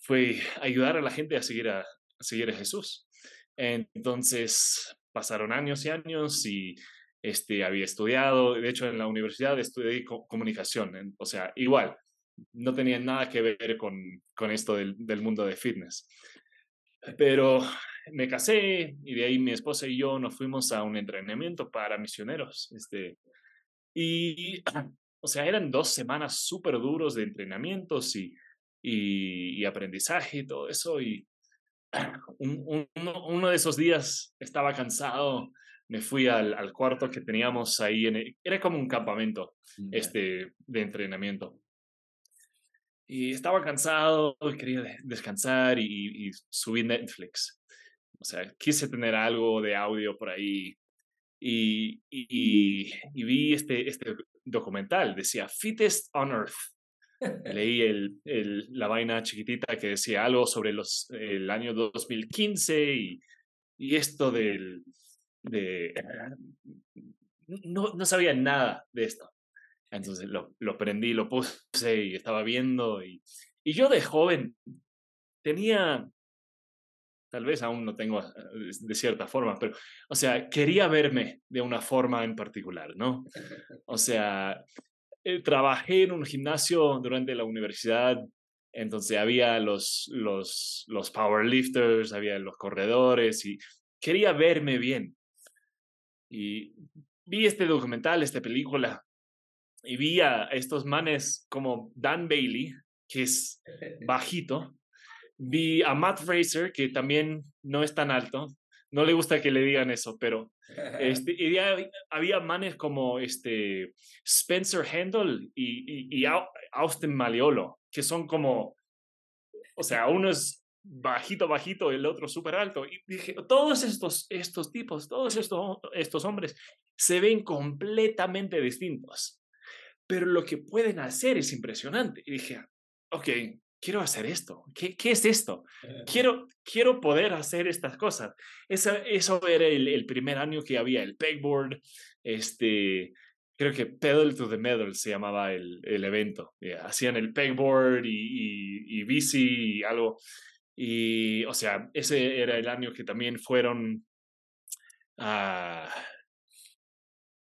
fue 0.00 0.40
ayudar 0.60 0.96
a 0.96 1.02
la 1.02 1.10
gente 1.10 1.36
a 1.36 1.42
seguir 1.42 1.68
a, 1.68 1.80
a 1.80 1.84
seguir 2.20 2.50
a 2.50 2.56
Jesús. 2.56 3.08
Entonces 3.56 4.94
pasaron 5.12 5.52
años 5.52 5.84
y 5.86 5.88
años 5.88 6.44
y 6.44 6.74
este, 7.26 7.64
había 7.64 7.84
estudiado, 7.84 8.54
de 8.54 8.68
hecho 8.68 8.88
en 8.88 8.98
la 8.98 9.08
universidad 9.08 9.58
estudié 9.58 10.04
comunicación, 10.04 11.14
o 11.18 11.26
sea, 11.26 11.52
igual, 11.56 11.96
no 12.52 12.72
tenía 12.72 13.00
nada 13.00 13.28
que 13.28 13.42
ver 13.42 13.76
con, 13.76 14.22
con 14.34 14.52
esto 14.52 14.76
del, 14.76 14.94
del 14.96 15.22
mundo 15.22 15.44
de 15.44 15.56
fitness. 15.56 16.08
Pero 17.18 17.60
me 18.12 18.28
casé 18.28 18.96
y 19.02 19.14
de 19.14 19.24
ahí 19.24 19.38
mi 19.40 19.50
esposa 19.50 19.88
y 19.88 19.96
yo 19.96 20.20
nos 20.20 20.36
fuimos 20.36 20.70
a 20.70 20.84
un 20.84 20.96
entrenamiento 20.96 21.68
para 21.68 21.98
misioneros. 21.98 22.70
Este, 22.76 23.18
y, 23.92 24.62
o 25.20 25.26
sea, 25.26 25.46
eran 25.46 25.70
dos 25.70 25.88
semanas 25.88 26.38
súper 26.40 26.74
duros 26.74 27.14
de 27.14 27.24
entrenamientos 27.24 28.14
y, 28.14 28.36
y, 28.82 29.60
y, 29.60 29.64
aprendizaje 29.64 30.38
y 30.38 30.46
todo 30.46 30.68
eso. 30.68 31.00
Y 31.00 31.26
un, 32.38 32.62
un, 32.66 32.88
uno 33.28 33.48
de 33.48 33.56
esos 33.56 33.76
días 33.76 34.32
estaba 34.38 34.72
cansado, 34.74 35.50
me 35.88 36.00
fui 36.00 36.26
al, 36.26 36.54
al 36.54 36.72
cuarto 36.72 37.10
que 37.10 37.20
teníamos 37.20 37.80
ahí, 37.80 38.06
en 38.06 38.16
el, 38.16 38.36
era 38.42 38.60
como 38.60 38.78
un 38.78 38.88
campamento 38.88 39.54
este, 39.90 40.52
de 40.66 40.80
entrenamiento. 40.80 41.60
Y 43.08 43.32
estaba 43.32 43.62
cansado, 43.62 44.36
quería 44.58 44.82
descansar 45.04 45.78
y, 45.78 46.28
y 46.28 46.30
subí 46.50 46.82
Netflix. 46.82 47.62
O 48.18 48.24
sea, 48.24 48.52
quise 48.58 48.88
tener 48.88 49.14
algo 49.14 49.60
de 49.60 49.76
audio 49.76 50.16
por 50.16 50.30
ahí 50.30 50.76
y, 51.40 52.02
y, 52.10 52.92
y 53.14 53.24
vi 53.24 53.52
este, 53.52 53.88
este 53.88 54.16
documental, 54.44 55.14
decía 55.14 55.48
Fittest 55.48 56.08
on 56.14 56.30
Earth. 56.30 56.54
Leí 57.44 57.82
el, 57.82 58.16
el, 58.24 58.66
la 58.70 58.88
vaina 58.88 59.22
chiquitita 59.22 59.78
que 59.78 59.88
decía 59.88 60.24
algo 60.24 60.46
sobre 60.46 60.72
los, 60.72 61.08
el 61.10 61.48
año 61.50 61.72
2015 61.74 62.94
y, 62.94 63.20
y 63.78 63.96
esto 63.96 64.30
del... 64.30 64.82
De, 65.48 65.94
no, 67.46 67.94
no 67.94 68.04
sabía 68.04 68.34
nada 68.34 68.86
de 68.92 69.04
esto. 69.04 69.30
Entonces 69.90 70.28
lo, 70.28 70.54
lo 70.58 70.76
prendí, 70.76 71.12
lo 71.12 71.28
puse 71.28 72.04
y 72.04 72.14
estaba 72.14 72.42
viendo. 72.42 73.04
Y, 73.04 73.22
y 73.64 73.72
yo 73.72 73.88
de 73.88 74.00
joven 74.00 74.56
tenía 75.42 76.10
tal 77.30 77.44
vez 77.44 77.62
aún 77.62 77.84
no 77.84 77.94
tengo 77.94 78.20
eh, 78.20 78.70
de 78.80 78.94
cierta 78.94 79.26
forma, 79.26 79.58
pero, 79.58 79.76
o 80.08 80.14
sea, 80.14 80.48
quería 80.48 80.88
verme 80.88 81.42
de 81.48 81.60
una 81.60 81.80
forma 81.80 82.24
en 82.24 82.34
particular, 82.34 82.96
¿no? 82.96 83.24
O 83.86 83.98
sea, 83.98 84.64
eh, 85.22 85.42
trabajé 85.42 86.04
en 86.04 86.12
un 86.12 86.24
gimnasio 86.24 86.98
durante 87.02 87.34
la 87.34 87.44
universidad, 87.44 88.16
entonces 88.72 89.18
había 89.18 89.58
los, 89.60 90.10
los, 90.12 90.84
los 90.88 91.10
powerlifters, 91.10 92.12
había 92.12 92.38
los 92.38 92.56
corredores 92.56 93.44
y 93.44 93.58
quería 94.00 94.32
verme 94.32 94.78
bien. 94.78 95.14
Y 96.30 96.74
vi 97.24 97.46
este 97.46 97.66
documental, 97.66 98.22
esta 98.22 98.40
película, 98.40 99.04
y 99.82 99.96
vi 99.96 100.20
a 100.20 100.44
estos 100.44 100.84
manes 100.84 101.46
como 101.48 101.92
Dan 101.94 102.28
Bailey, 102.28 102.74
que 103.08 103.22
es 103.22 103.62
bajito, 104.06 104.76
Vi 105.38 105.82
a 105.82 105.94
Matt 105.94 106.20
Fraser, 106.20 106.72
que 106.72 106.88
también 106.88 107.44
no 107.62 107.82
es 107.82 107.94
tan 107.94 108.10
alto. 108.10 108.48
No 108.90 109.04
le 109.04 109.12
gusta 109.12 109.42
que 109.42 109.50
le 109.50 109.60
digan 109.60 109.90
eso, 109.90 110.16
pero 110.18 110.50
este, 111.00 111.32
y 111.32 111.56
había, 112.10 112.40
manes 112.40 112.76
como 112.76 113.18
este 113.18 113.92
Spencer 114.24 114.84
Handel 114.86 115.50
y, 115.54 116.16
y, 116.16 116.22
y 116.22 116.24
Austin 116.72 117.14
Maliolo, 117.14 117.78
que 117.90 118.02
son 118.02 118.26
como, 118.26 118.76
o 119.74 119.82
sea, 119.82 120.08
uno 120.08 120.30
es 120.30 120.65
bajito, 120.88 121.48
bajito, 121.48 121.90
el 121.90 122.06
otro 122.06 122.28
súper 122.28 122.54
alto. 122.54 122.86
Y 122.86 123.00
dije, 123.06 123.34
todos 123.48 123.82
estos, 123.82 124.26
estos 124.30 124.72
tipos, 124.72 125.08
todos 125.08 125.36
estos, 125.36 125.78
estos 125.92 126.24
hombres 126.24 126.56
se 126.96 127.20
ven 127.20 127.42
completamente 127.42 128.60
distintos, 128.60 129.42
pero 130.06 130.26
lo 130.26 130.44
que 130.44 130.58
pueden 130.58 130.98
hacer 131.00 131.36
es 131.36 131.52
impresionante. 131.52 132.22
Y 132.24 132.32
dije, 132.32 132.64
ok, 133.10 133.28
quiero 133.80 134.00
hacer 134.00 134.26
esto. 134.26 134.64
¿Qué, 134.74 134.96
qué 134.96 135.10
es 135.10 135.24
esto? 135.24 135.64
Quiero, 136.10 136.48
quiero 136.64 137.00
poder 137.00 137.32
hacer 137.34 137.66
estas 137.68 137.96
cosas. 137.96 138.34
Eso, 138.68 138.96
eso 139.04 139.46
era 139.46 139.66
el, 139.66 139.88
el, 139.88 140.06
primer 140.06 140.38
año 140.38 140.62
que 140.62 140.78
había 140.78 141.02
el 141.02 141.16
pegboard, 141.16 141.80
este, 142.22 143.12
creo 143.56 143.72
que 143.72 143.86
Pedal 143.86 144.34
to 144.34 144.48
the 144.48 144.58
Metal 144.58 144.94
se 144.94 145.10
llamaba 145.10 145.52
el, 145.52 145.80
el 145.84 146.04
evento. 146.04 146.54
hacían 146.82 147.16
el 147.16 147.32
pegboard 147.32 148.04
y, 148.04 148.10
y, 148.10 149.00
y 149.00 149.04
bici 149.04 149.78
y 149.78 149.82
algo. 149.82 150.18
Y, 150.76 151.44
o 151.46 151.54
sea, 151.54 151.90
ese 151.94 152.40
era 152.40 152.58
el 152.58 152.68
año 152.68 152.92
que 152.92 153.04
también 153.04 153.38
fueron 153.38 154.06
a... 155.18 155.90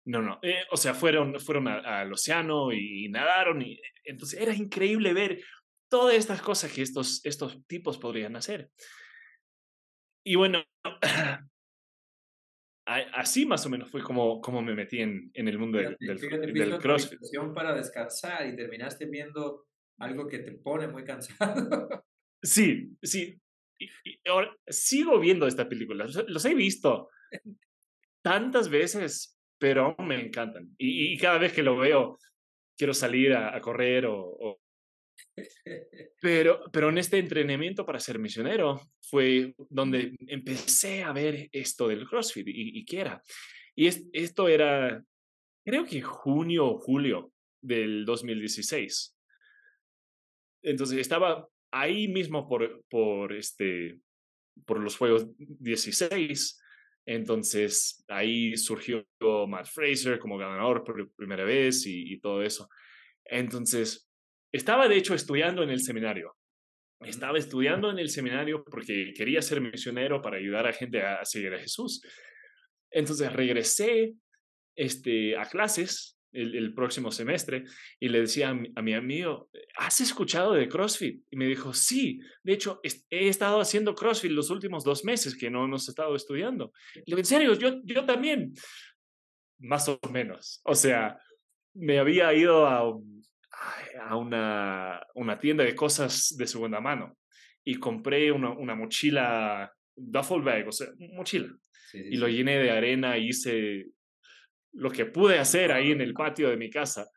No, 0.04 0.22
no. 0.22 0.38
Eh, 0.42 0.62
o 0.70 0.76
sea, 0.76 0.94
fueron, 0.94 1.40
fueron 1.40 1.66
al 1.66 2.12
océano 2.12 2.72
y, 2.72 3.08
nadaron. 3.08 3.62
Y, 3.62 3.80
entonces 4.04 4.40
era 4.40 4.54
increíble 4.54 5.14
ver 5.14 5.42
todas 5.88 6.14
estas 6.14 6.42
cosas 6.42 6.72
que 6.72 6.82
estos, 6.82 7.24
estos 7.24 7.66
tipos 7.66 7.98
podrían 7.98 8.36
hacer. 8.36 8.70
Y 10.24 10.36
bueno, 10.36 10.62
así 12.86 13.46
más 13.46 13.64
o 13.66 13.70
menos 13.70 13.90
fue 13.90 14.02
como, 14.02 14.40
como 14.40 14.62
me 14.62 14.74
metí 14.74 15.00
en, 15.00 15.30
en 15.34 15.48
el 15.48 15.58
mundo 15.58 15.78
del, 15.78 15.96
del, 15.98 16.78
CrossFit. 16.78 17.18
para 17.54 17.74
descansar 17.74 18.46
y 18.46 18.54
terminaste 18.54 19.06
viendo 19.06 19.66
algo 19.98 20.28
que 20.28 20.40
te 20.40 20.52
pone 20.52 20.86
muy 20.86 21.04
cansado. 21.04 21.88
Sí, 22.46 22.96
sí. 23.02 23.38
Y, 23.78 23.90
ahora 24.28 24.56
sigo 24.68 25.18
viendo 25.18 25.46
esta 25.46 25.68
película. 25.68 26.06
Los, 26.28 26.44
he 26.44 26.54
visto 26.54 27.10
tantas 28.22 28.68
veces, 28.68 29.38
pero 29.58 29.96
aún 29.98 30.08
me 30.08 30.20
encantan. 30.20 30.74
Y, 30.78 31.16
cada 31.18 31.38
vez 31.38 31.52
que 31.52 31.62
lo 31.62 31.76
veo, 31.76 32.18
quiero 32.78 32.94
salir 32.94 33.34
a, 33.34 33.60
correr 33.60 34.06
o, 34.06 34.60
Pero, 36.20 36.60
pero 36.72 36.88
en 36.88 36.98
este 36.98 37.18
entrenamiento 37.18 37.84
para 37.84 38.00
ser 38.00 38.18
misionero 38.18 38.80
fue 39.00 39.54
donde 39.68 40.14
empecé 40.28 41.02
a 41.02 41.12
ver 41.12 41.48
esto 41.52 41.88
del 41.88 42.06
CrossFit 42.06 42.46
y, 42.48 42.78
y 42.78 42.84
qué 42.84 43.00
era. 43.00 43.22
Y 43.74 43.88
esto 43.88 44.48
era, 44.48 45.02
creo 45.64 45.84
que 45.84 46.00
junio 46.00 46.66
o 46.66 46.78
julio 46.78 47.32
del 47.60 48.04
2016. 48.04 49.14
Entonces 50.62 50.98
estaba 50.98 51.48
ahí 51.70 52.08
mismo 52.08 52.48
por, 52.48 52.84
por, 52.88 53.32
este, 53.32 54.00
por 54.64 54.80
los 54.80 54.96
Juegos 54.96 55.28
16. 55.38 56.62
Entonces 57.06 58.04
ahí 58.08 58.56
surgió 58.56 59.06
Matt 59.48 59.66
Fraser 59.66 60.18
como 60.18 60.38
ganador 60.38 60.82
por 60.82 61.10
primera 61.12 61.44
vez 61.44 61.86
y, 61.86 62.12
y 62.12 62.20
todo 62.20 62.42
eso. 62.42 62.68
Entonces 63.24 64.10
estaba 64.52 64.88
de 64.88 64.96
hecho 64.96 65.14
estudiando 65.14 65.62
en 65.62 65.70
el 65.70 65.80
seminario. 65.80 66.36
Estaba 67.00 67.38
estudiando 67.38 67.90
en 67.90 67.98
el 67.98 68.08
seminario 68.08 68.64
porque 68.64 69.12
quería 69.14 69.42
ser 69.42 69.60
misionero 69.60 70.22
para 70.22 70.38
ayudar 70.38 70.66
a 70.66 70.72
gente 70.72 71.02
a, 71.02 71.24
seguir 71.24 71.52
a 71.52 71.58
Jesús. 71.58 72.00
Entonces 72.90 73.32
regresé 73.32 74.14
este, 74.74 75.36
a 75.36 75.44
clases 75.44 76.15
el, 76.32 76.74
próximo 76.74 77.10
semestre 77.10 77.64
y 77.98 78.08
le 78.08 78.20
decía 78.20 78.50
a 78.50 78.82
mi, 78.82 78.94
amigo, 78.94 79.48
¿has 79.76 80.00
escuchado 80.00 80.52
de 80.52 80.68
CrossFit? 80.68 81.24
Y 81.30 81.36
me 81.36 81.46
dijo, 81.46 81.72
sí, 81.72 82.20
de 82.42 82.52
hecho 82.52 82.80
he 83.10 83.28
estado 83.28 83.60
haciendo 83.60 83.94
CrossFit 83.94 84.30
los 84.30 84.50
últimos 84.50 84.84
dos 84.84 85.04
meses 85.04 85.36
que 85.36 85.50
no 85.50 85.64
hemos 85.64 85.88
estado 85.88 86.14
estudiando. 86.14 86.72
Y 86.94 86.98
le 86.98 87.04
digo, 87.06 87.18
en 87.18 87.24
serio, 87.24 87.54
yo, 87.54 87.80
yo 87.84 88.04
también. 88.04 88.52
Más 89.58 89.88
o 89.88 89.98
menos. 90.12 90.60
O 90.64 90.74
sea, 90.74 91.18
me 91.72 91.98
había 91.98 92.32
ido 92.34 92.66
a, 92.66 92.80
a 94.00 94.16
una, 94.16 95.00
una 95.14 95.38
tienda 95.38 95.64
de 95.64 95.74
cosas 95.74 96.34
de 96.36 96.46
segunda 96.46 96.80
mano 96.80 97.16
y 97.64 97.76
compré 97.76 98.30
una, 98.30 98.50
una 98.50 98.74
mochila 98.74 99.72
duffel 99.94 100.42
bag, 100.42 100.68
o 100.68 100.72
sea, 100.72 100.88
mochila. 100.98 101.48
y 101.92 102.16
lo 102.16 102.28
llené 102.28 102.58
de 102.58 102.70
arena 102.70 103.16
y 103.18 103.28
hice 103.28 103.86
lo 104.76 104.90
que 104.90 105.06
pude 105.06 105.38
hacer 105.38 105.72
ahí 105.72 105.92
en 105.92 106.00
el 106.00 106.14
patio 106.14 106.50
de 106.50 106.56
mi 106.56 106.70
casa. 106.70 107.10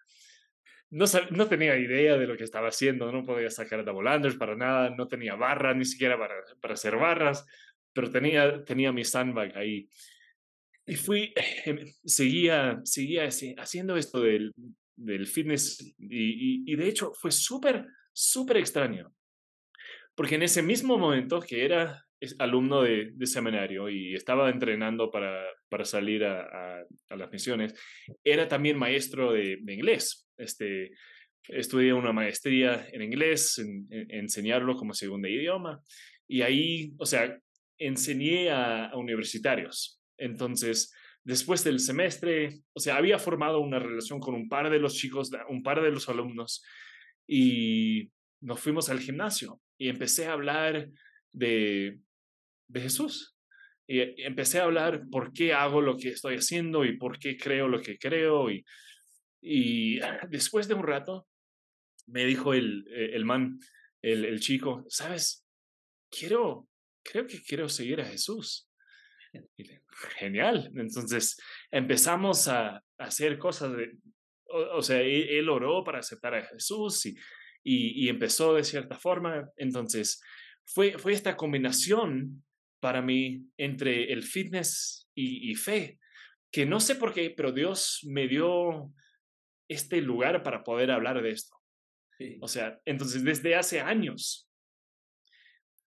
No, 0.91 1.05
no 1.31 1.47
tenía 1.47 1.77
idea 1.77 2.17
de 2.17 2.25
lo 2.25 2.35
que 2.35 2.43
estaba 2.43 2.69
haciendo, 2.69 3.11
no 3.11 3.23
podía 3.23 3.49
sacar 3.49 3.85
double 3.85 4.09
unders 4.09 4.35
para 4.35 4.55
nada, 4.55 4.89
no 4.89 5.07
tenía 5.07 5.35
barra 5.35 5.73
ni 5.73 5.85
siquiera 5.85 6.17
para, 6.17 6.33
para 6.61 6.73
hacer 6.73 6.95
barras, 6.95 7.45
pero 7.93 8.09
tenía, 8.09 8.63
tenía 8.63 8.91
mi 8.91 9.03
sandbag 9.03 9.55
ahí. 9.55 9.87
Y 10.87 10.95
fui, 10.95 11.33
em, 11.65 11.85
seguía, 12.03 12.79
seguía 12.83 13.27
haciendo 13.57 13.95
esto 13.97 14.21
del, 14.21 14.51
del 14.95 15.27
fitness 15.27 15.79
y, 15.99 16.71
y, 16.71 16.75
de 16.75 16.87
hecho 16.87 17.13
fue 17.13 17.31
súper, 17.31 17.85
súper 18.11 18.57
extraño. 18.57 19.13
Porque 20.15 20.35
en 20.35 20.43
ese 20.43 20.63
mismo 20.63 20.97
momento 20.97 21.39
que 21.39 21.63
era 21.63 22.05
alumno 22.39 22.82
de, 22.82 23.12
de 23.13 23.27
seminario 23.27 23.89
y 23.89 24.13
estaba 24.13 24.49
entrenando 24.49 25.10
para, 25.10 25.41
para 25.69 25.86
salir 25.86 26.25
a, 26.25 26.84
a, 27.10 27.15
las 27.15 27.32
misiones, 27.32 27.73
era 28.23 28.47
también 28.47 28.77
maestro 28.77 29.32
de, 29.32 29.60
inglés. 29.67 30.27
Este, 30.38 30.91
estudié 31.47 31.93
una 31.93 32.12
maestría 32.12 32.88
en 32.91 33.01
inglés, 33.01 33.58
en, 33.60 33.88
enseñarlo 34.10 34.75
como 34.75 34.93
segundo 34.93 35.27
idioma. 35.27 35.82
Y 36.27 36.41
ahí, 36.41 36.93
o 36.97 37.05
sea, 37.05 37.38
enseñé 37.77 38.49
a, 38.51 38.91
universitarios. 38.95 40.01
Entonces, 40.17 40.93
después 41.23 41.63
del 41.63 41.79
semestre, 41.79 42.60
o 42.73 42.79
sea, 42.79 42.97
había 42.97 43.19
formado 43.19 43.62
una 43.62 43.79
relación 43.79 44.19
con 44.19 44.36
un 44.36 44.49
par 44.49 44.69
de 44.69 44.79
los 44.79 44.95
chicos, 44.95 45.32
un 45.47 45.63
par 45.63 45.82
de 45.82 45.91
los 45.91 46.10
alumnos, 46.10 46.63
y 47.27 48.12
nos 48.41 48.60
fuimos 48.60 48.89
al 48.89 48.99
gimnasio 48.99 49.62
y 49.77 49.89
empecé 49.89 50.25
a 50.27 50.34
hablar 50.34 50.89
de, 51.32 51.99
de 52.69 52.82
Jesús. 52.82 53.36
Y 53.88 54.23
empecé 54.23 54.60
a 54.60 54.65
hablar 54.65 55.03
por 55.12 55.34
qué 55.34 55.53
hago 55.53 55.82
lo 55.82 55.97
que 55.97 56.10
estoy 56.10 56.36
haciendo 56.36 56.86
y 56.86 56.95
por 56.97 57.17
qué 57.19 57.36
creo 57.36 57.67
lo 57.67 57.82
que 57.82 57.97
creo. 57.97 58.49
Y, 58.49 58.63
y 59.41 59.99
después 60.29 60.67
de 60.67 60.75
un 60.75 60.84
rato, 60.84 61.27
me 62.08 62.25
dijo 62.25 62.53
el, 62.53 62.86
eh, 62.89 63.12
el 63.13 63.25
man, 63.25 63.60
el, 64.01 64.25
el 64.25 64.39
chico, 64.39 64.86
sabes, 64.88 65.45
quiero, 66.10 66.67
creo 67.03 67.25
que 67.27 67.41
quiero 67.41 67.67
seguir 67.67 68.01
a 68.01 68.05
Jesús. 68.05 68.69
Genial. 70.17 70.71
Entonces 70.75 71.38
empezamos 71.71 72.47
a, 72.47 72.84
hacer 72.97 73.38
cosas 73.38 73.75
de, 73.77 73.97
o, 74.45 74.82
sea, 74.82 75.01
él, 75.01 75.47
oró 75.49 75.84
para 75.84 75.99
aceptar 75.99 76.36
a 76.36 76.45
Jesús 76.45 77.05
y, 77.05 77.15
y, 77.63 78.05
y, 78.05 78.10
empezó 78.10 78.53
de 78.53 78.63
cierta 78.63 78.97
forma. 78.97 79.49
Entonces 79.55 80.21
fue, 80.65 80.97
fue 80.97 81.13
esta 81.13 81.38
combinación 81.38 82.43
para 82.79 83.01
mí 83.01 83.45
entre 83.57 84.11
el 84.11 84.23
fitness 84.23 85.09
y, 85.15 85.53
fe, 85.55 85.99
que 86.51 86.65
no 86.65 86.79
sé 86.79 86.95
por 86.95 87.13
qué, 87.13 87.33
pero 87.35 87.51
Dios 87.51 87.99
me 88.07 88.27
dio 88.27 88.93
este 89.67 90.01
lugar 90.01 90.43
para 90.43 90.63
poder 90.63 90.91
hablar 90.91 91.21
de 91.21 91.31
esto. 91.31 91.57
O 92.41 92.47
sea, 92.47 92.79
entonces 92.85 93.23
desde 93.23 93.55
hace 93.55 93.81
años, 93.81 94.49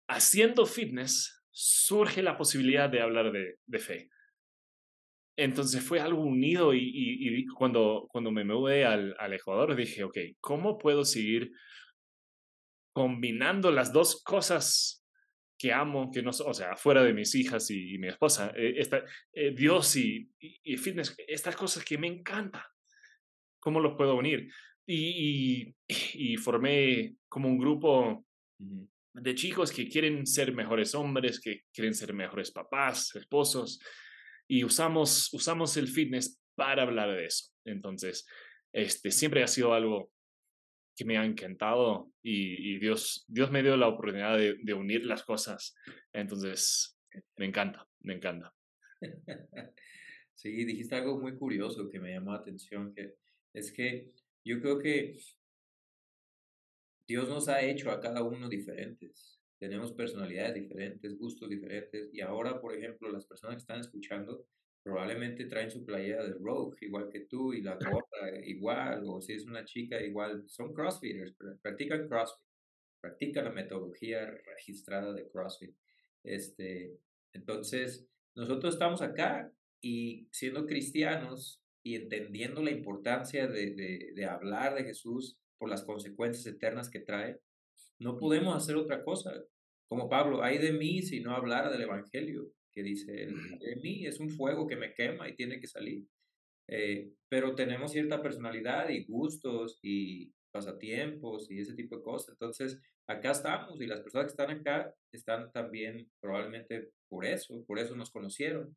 haciendo 0.09 0.67
fitness, 0.67 1.45
surge 1.51 2.23
la 2.23 2.37
posibilidad 2.37 2.89
de 2.89 3.01
hablar 3.01 3.31
de, 3.31 3.59
de 3.67 3.79
fe. 3.79 4.11
Entonces 5.37 5.83
fue 5.83 6.01
algo 6.01 6.23
unido 6.23 6.75
y, 6.75 6.81
y, 6.83 7.47
cuando, 7.47 8.09
cuando 8.11 8.31
me 8.31 8.45
mudé 8.45 8.85
al, 8.85 9.15
al 9.19 9.33
Ecuador 9.33 9.75
dije, 9.75 10.05
ok, 10.05 10.19
¿cómo 10.41 10.79
puedo 10.79 11.05
seguir 11.05 11.53
combinando 12.93 13.71
las 13.71 13.93
dos 13.93 14.23
cosas 14.23 15.00
que 15.61 15.75
amo, 15.75 16.11
que 16.11 16.23
no, 16.23 16.31
o 16.31 16.55
sea, 16.55 16.75
fuera 16.75 17.03
de 17.03 17.13
mis 17.13 17.35
hijas 17.35 17.71
y, 17.71 17.99
mi 17.99 18.09
esposa, 18.09 18.51
eh, 18.57 18.81
eh, 19.35 19.51
Dios 19.55 19.95
y, 19.95 20.27
y, 20.41 20.79
fitness, 20.79 21.15
estas 21.29 21.55
cosas 21.55 21.85
que 21.85 21.99
me 21.99 22.07
encantan, 22.07 22.63
¿cómo 23.61 23.79
los 23.79 23.95
puedo 23.95 24.15
unir? 24.15 24.51
Y, 24.87 25.75
y, 26.15 26.37
formé 26.39 27.17
como 27.29 27.51
un 27.51 27.59
grupo 27.59 28.25
de 28.57 29.35
chicos 29.35 29.71
que 29.71 29.87
quieren 29.87 30.27
ser 30.27 30.55
mejores 30.55 30.95
hombres, 30.95 31.39
que 31.39 31.65
quieren 31.75 31.93
ser 31.93 32.15
mejores 32.15 32.51
papás, 32.51 33.15
esposos, 33.15 33.81
y 34.49 34.65
usamos, 34.65 35.31
usamos 35.35 35.77
el 35.77 35.89
fitness 35.89 36.41
para 36.55 36.85
hablar 36.85 37.15
de 37.15 37.27
eso. 37.27 37.51
Entonces, 37.67 38.27
este, 38.73 39.11
siempre 39.11 39.43
ha 39.43 39.47
sido 39.47 39.75
algo 39.75 40.11
que 41.01 41.07
me 41.07 41.17
ha 41.17 41.25
encantado 41.25 42.13
y, 42.23 42.79
Dios, 42.79 43.25
Dios 43.27 43.51
me 43.51 43.63
dio 43.63 43.75
la 43.75 43.89
oportunidad 43.89 44.37
de, 44.37 44.75
unir 44.75 45.07
las 45.07 45.23
cosas. 45.23 45.75
Entonces, 46.13 46.95
me 47.39 47.47
encanta, 47.47 47.89
me 48.01 48.15
encanta. 48.15 48.55
Sí, 50.35 50.65
dijiste 50.65 50.95
algo 50.95 51.21
muy 51.21 51.37
curioso 51.37 51.91
que 51.91 52.01
me 52.01 52.15
llamó 52.15 52.33
la 52.33 52.39
atención, 52.39 52.95
que 52.95 53.15
es 53.53 53.71
que 53.73 54.11
yo 54.43 54.59
creo 54.59 54.79
que 54.79 55.19
Dios 57.07 57.29
nos 57.29 57.47
ha 57.49 57.61
hecho 57.61 57.91
a 57.91 58.01
cada 58.01 58.23
uno 58.23 58.49
diferentes. 58.49 59.39
Tenemos 59.59 59.93
personalidades 59.93 60.55
diferentes, 60.55 61.19
gustos 61.19 61.47
diferentes. 61.51 62.09
Y 62.15 62.23
ahora, 62.23 62.59
por 62.59 62.75
ejemplo, 62.75 63.13
las 63.13 63.27
personas 63.27 63.57
que 63.57 63.61
están 63.61 63.81
escuchando 63.81 64.47
probablemente 64.83 65.47
traen 65.47 65.71
su 65.71 65.85
playera 65.85 66.25
de 66.25 66.35
Rogue, 66.35 66.77
igual 66.81 67.09
que 67.11 67.21
tú, 67.21 67.53
y 67.53 67.63
la 67.63 67.79
gorra 68.05 68.39
igual, 68.45 69.05
o 69.07 69.21
si 69.21 69.35
es 69.35 69.45
una 69.45 69.65
chica 69.65 70.01
igual, 70.03 70.45
son 70.49 70.73
crossfitters, 70.73 71.35
practican 71.63 72.09
crossfit, 72.09 72.45
practican 73.01 73.45
la 73.45 73.53
metodología 73.53 74.27
registrada 74.57 75.13
de 75.13 75.29
crossfit. 75.29 75.75
Este, 76.23 76.99
entonces, 77.33 78.07
nosotros 78.35 78.75
estamos 78.75 79.03
acá 79.03 79.53
y 79.81 80.29
siendo 80.33 80.67
cristianos 80.67 81.63
y 81.83 81.97
entendiendo 81.97 82.63
la 82.63 82.71
importancia 82.71 83.47
de, 83.47 83.75
de, 83.75 84.13
de 84.15 84.25
hablar 84.27 84.75
de 84.75 84.85
Jesús 84.85 85.39
por 85.59 85.71
las 85.71 85.83
consecuencias 85.83 86.47
eternas 86.47 86.91
que 86.91 87.01
trae, 87.01 87.41
no 87.99 88.19
podemos 88.19 88.55
hacer 88.55 88.77
otra 88.77 89.03
cosa. 89.05 89.33
Como 89.89 90.09
Pablo, 90.09 90.43
hay 90.43 90.59
de 90.59 90.73
mí 90.73 91.03
si 91.03 91.21
no 91.21 91.35
hablara 91.35 91.71
del 91.71 91.83
Evangelio 91.83 92.53
que 92.73 92.83
dice 92.83 93.25
él, 93.25 93.35
en 93.61 93.81
mí 93.83 94.07
es 94.07 94.21
un 94.21 94.31
fuego 94.31 94.67
que 94.67 94.77
me 94.77 94.95
quema 94.95 95.29
y 95.29 95.35
tiene 95.37 95.61
que 95.61 95.67
salir. 95.67 96.07
eh, 96.69 97.11
pero 97.29 97.55
tenemos 97.55 97.93
cierta 97.93 98.23
personalidad 98.23 98.89
y 98.91 99.05
gustos 99.05 99.79
y 99.83 100.33
pasatiempos 100.53 101.51
y 101.51 101.61
ese 101.61 101.75
tipo 101.75 101.97
de 101.97 102.03
cosas. 102.03 102.31
Entonces, 102.35 102.81
acá 103.09 103.33
estamos 103.33 103.81
y 103.81 103.87
las 103.87 104.01
personas 104.01 104.27
que 104.27 104.31
están 104.33 104.51
acá 104.51 104.95
están 105.13 105.51
también 105.53 106.11
probablemente 106.21 106.91
por 107.09 107.25
eso, 107.27 107.65
por 107.67 107.79
eso 107.79 107.97
nos 107.97 108.11
conocieron, 108.11 108.77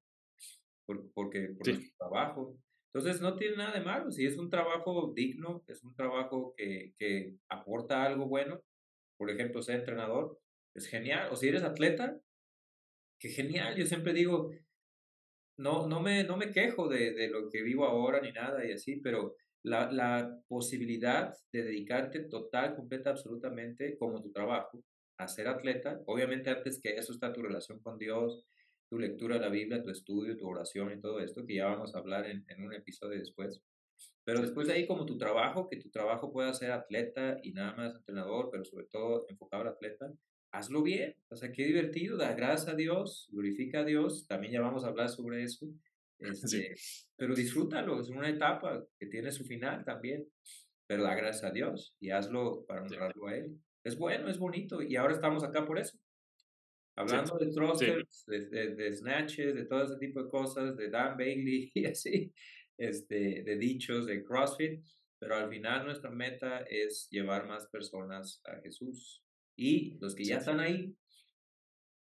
por, 0.87 1.11
porque 1.13 1.49
por 1.57 1.67
nuestro 1.67 1.95
trabajo. 1.97 2.57
Entonces, 2.93 3.21
no 3.21 3.35
tiene 3.37 3.57
nada 3.57 3.73
de 3.73 3.85
malo. 3.85 4.11
Si 4.11 4.25
es 4.25 4.37
un 4.37 4.49
trabajo 4.49 5.13
digno, 5.15 5.63
es 5.67 5.83
un 5.83 5.95
trabajo 5.95 6.53
que, 6.57 6.93
que 6.97 7.35
aporta 7.49 8.03
algo 8.03 8.27
bueno, 8.27 8.61
por 9.17 9.29
ejemplo, 9.31 9.61
ser 9.61 9.79
entrenador, 9.79 10.39
es 10.75 10.87
genial. 10.87 11.29
O 11.31 11.35
si 11.35 11.47
eres 11.47 11.63
atleta, 11.63 12.19
qué 13.23 13.29
genial. 13.29 13.75
Yo 13.77 13.85
siempre 13.85 14.11
digo, 14.11 14.51
no, 15.57 15.87
no, 15.87 16.01
me, 16.01 16.25
no 16.25 16.35
me 16.35 16.51
quejo 16.51 16.89
de, 16.89 17.13
de 17.13 17.29
lo 17.29 17.49
que 17.49 17.61
vivo 17.61 17.85
ahora 17.85 18.19
ni 18.19 18.33
nada 18.33 18.65
y 18.65 18.73
así, 18.73 18.97
pero 18.97 19.37
la, 19.63 19.89
la 19.89 20.41
posibilidad 20.49 21.33
de 21.53 21.63
dedicarte 21.63 22.19
total, 22.25 22.75
completa, 22.75 23.11
absolutamente 23.11 23.97
como 23.97 24.21
tu 24.21 24.29
trabajo 24.33 24.83
a 25.17 25.29
ser 25.29 25.47
atleta, 25.47 26.01
obviamente 26.05 26.49
antes 26.49 26.81
que 26.81 26.97
eso 26.97 27.13
está 27.13 27.31
tu 27.31 27.41
relación 27.41 27.79
con 27.79 27.97
Dios, 27.97 28.45
tu 28.89 28.99
lectura 28.99 29.35
de 29.35 29.41
la 29.41 29.49
Biblia, 29.49 29.81
tu 29.81 29.89
estudio, 29.89 30.35
tu 30.35 30.49
oración 30.49 30.91
y 30.91 30.99
todo 30.99 31.21
esto, 31.21 31.45
que 31.45 31.55
ya 31.55 31.67
vamos 31.67 31.95
a 31.95 31.99
hablar 31.99 32.25
en, 32.29 32.43
en 32.49 32.61
un 32.61 32.73
episodio 32.73 33.19
después. 33.19 33.61
Pero 34.25 34.41
después 34.41 34.67
de 34.67 34.73
ahí, 34.73 34.85
como 34.85 35.05
tu 35.05 35.17
trabajo, 35.17 35.69
que 35.69 35.77
tu 35.77 35.89
trabajo 35.89 36.33
pueda 36.33 36.53
ser 36.53 36.71
atleta 36.71 37.39
y 37.41 37.53
nada 37.53 37.73
más 37.75 37.95
entrenador, 37.95 38.49
pero 38.51 38.65
sobre 38.65 38.87
todo 38.87 39.25
enfocado 39.29 39.61
al 39.63 39.69
atleta, 39.69 40.11
hazlo 40.53 40.83
bien. 40.83 41.15
O 41.29 41.35
sea, 41.35 41.51
qué 41.51 41.65
divertido, 41.65 42.15
da 42.15 42.33
gracias 42.33 42.69
a 42.69 42.75
Dios, 42.75 43.27
glorifica 43.31 43.79
a 43.81 43.85
Dios. 43.85 44.25
También 44.27 44.53
ya 44.53 44.61
vamos 44.61 44.85
a 44.85 44.87
hablar 44.87 45.09
sobre 45.09 45.43
eso. 45.43 45.67
Este, 46.19 46.73
Pero 47.17 47.35
disfrútalo, 47.35 47.99
es 47.99 48.07
una 48.07 48.29
etapa 48.29 48.81
que 48.97 49.07
tiene 49.07 49.29
su 49.29 49.43
final 49.43 49.83
también. 49.83 50.25
Pero 50.87 51.03
da 51.03 51.15
gracias 51.15 51.43
a 51.43 51.51
Dios 51.51 51.97
y 51.99 52.11
hazlo 52.11 52.63
para 52.65 52.81
honrarlo 52.81 53.27
a 53.27 53.35
Él. 53.35 53.57
Es 53.83 53.97
bueno, 53.97 54.29
es 54.29 54.37
bonito 54.37 54.81
y 54.81 54.95
ahora 54.95 55.13
estamos 55.13 55.43
acá 55.43 55.65
por 55.65 55.79
eso. 55.79 55.97
Hablando 56.95 57.37
de 57.37 57.47
thrusters, 57.47 58.23
de, 58.27 58.75
de, 58.75 58.95
snatches, 58.95 59.53
de 59.53 59.65
todo 59.65 59.83
ese 59.83 59.97
tipo 59.97 60.23
de 60.23 60.29
cosas, 60.29 60.77
de 60.77 60.89
Dan 60.89 61.17
Bailey 61.17 61.71
y 61.73 61.85
así, 61.85 62.31
este, 62.77 63.43
de 63.43 63.57
dichos, 63.57 64.05
de 64.05 64.23
CrossFit, 64.23 64.81
pero 65.19 65.35
al 65.35 65.49
final 65.49 65.85
nuestra 65.85 66.11
meta 66.11 66.59
es 66.69 67.07
llevar 67.09 67.47
más 67.47 67.67
personas 67.67 68.41
a 68.45 68.61
Jesús. 68.61 69.22
Y 69.55 69.97
los 69.99 70.15
que 70.15 70.25
ya 70.25 70.37
están 70.37 70.59
ahí, 70.59 70.95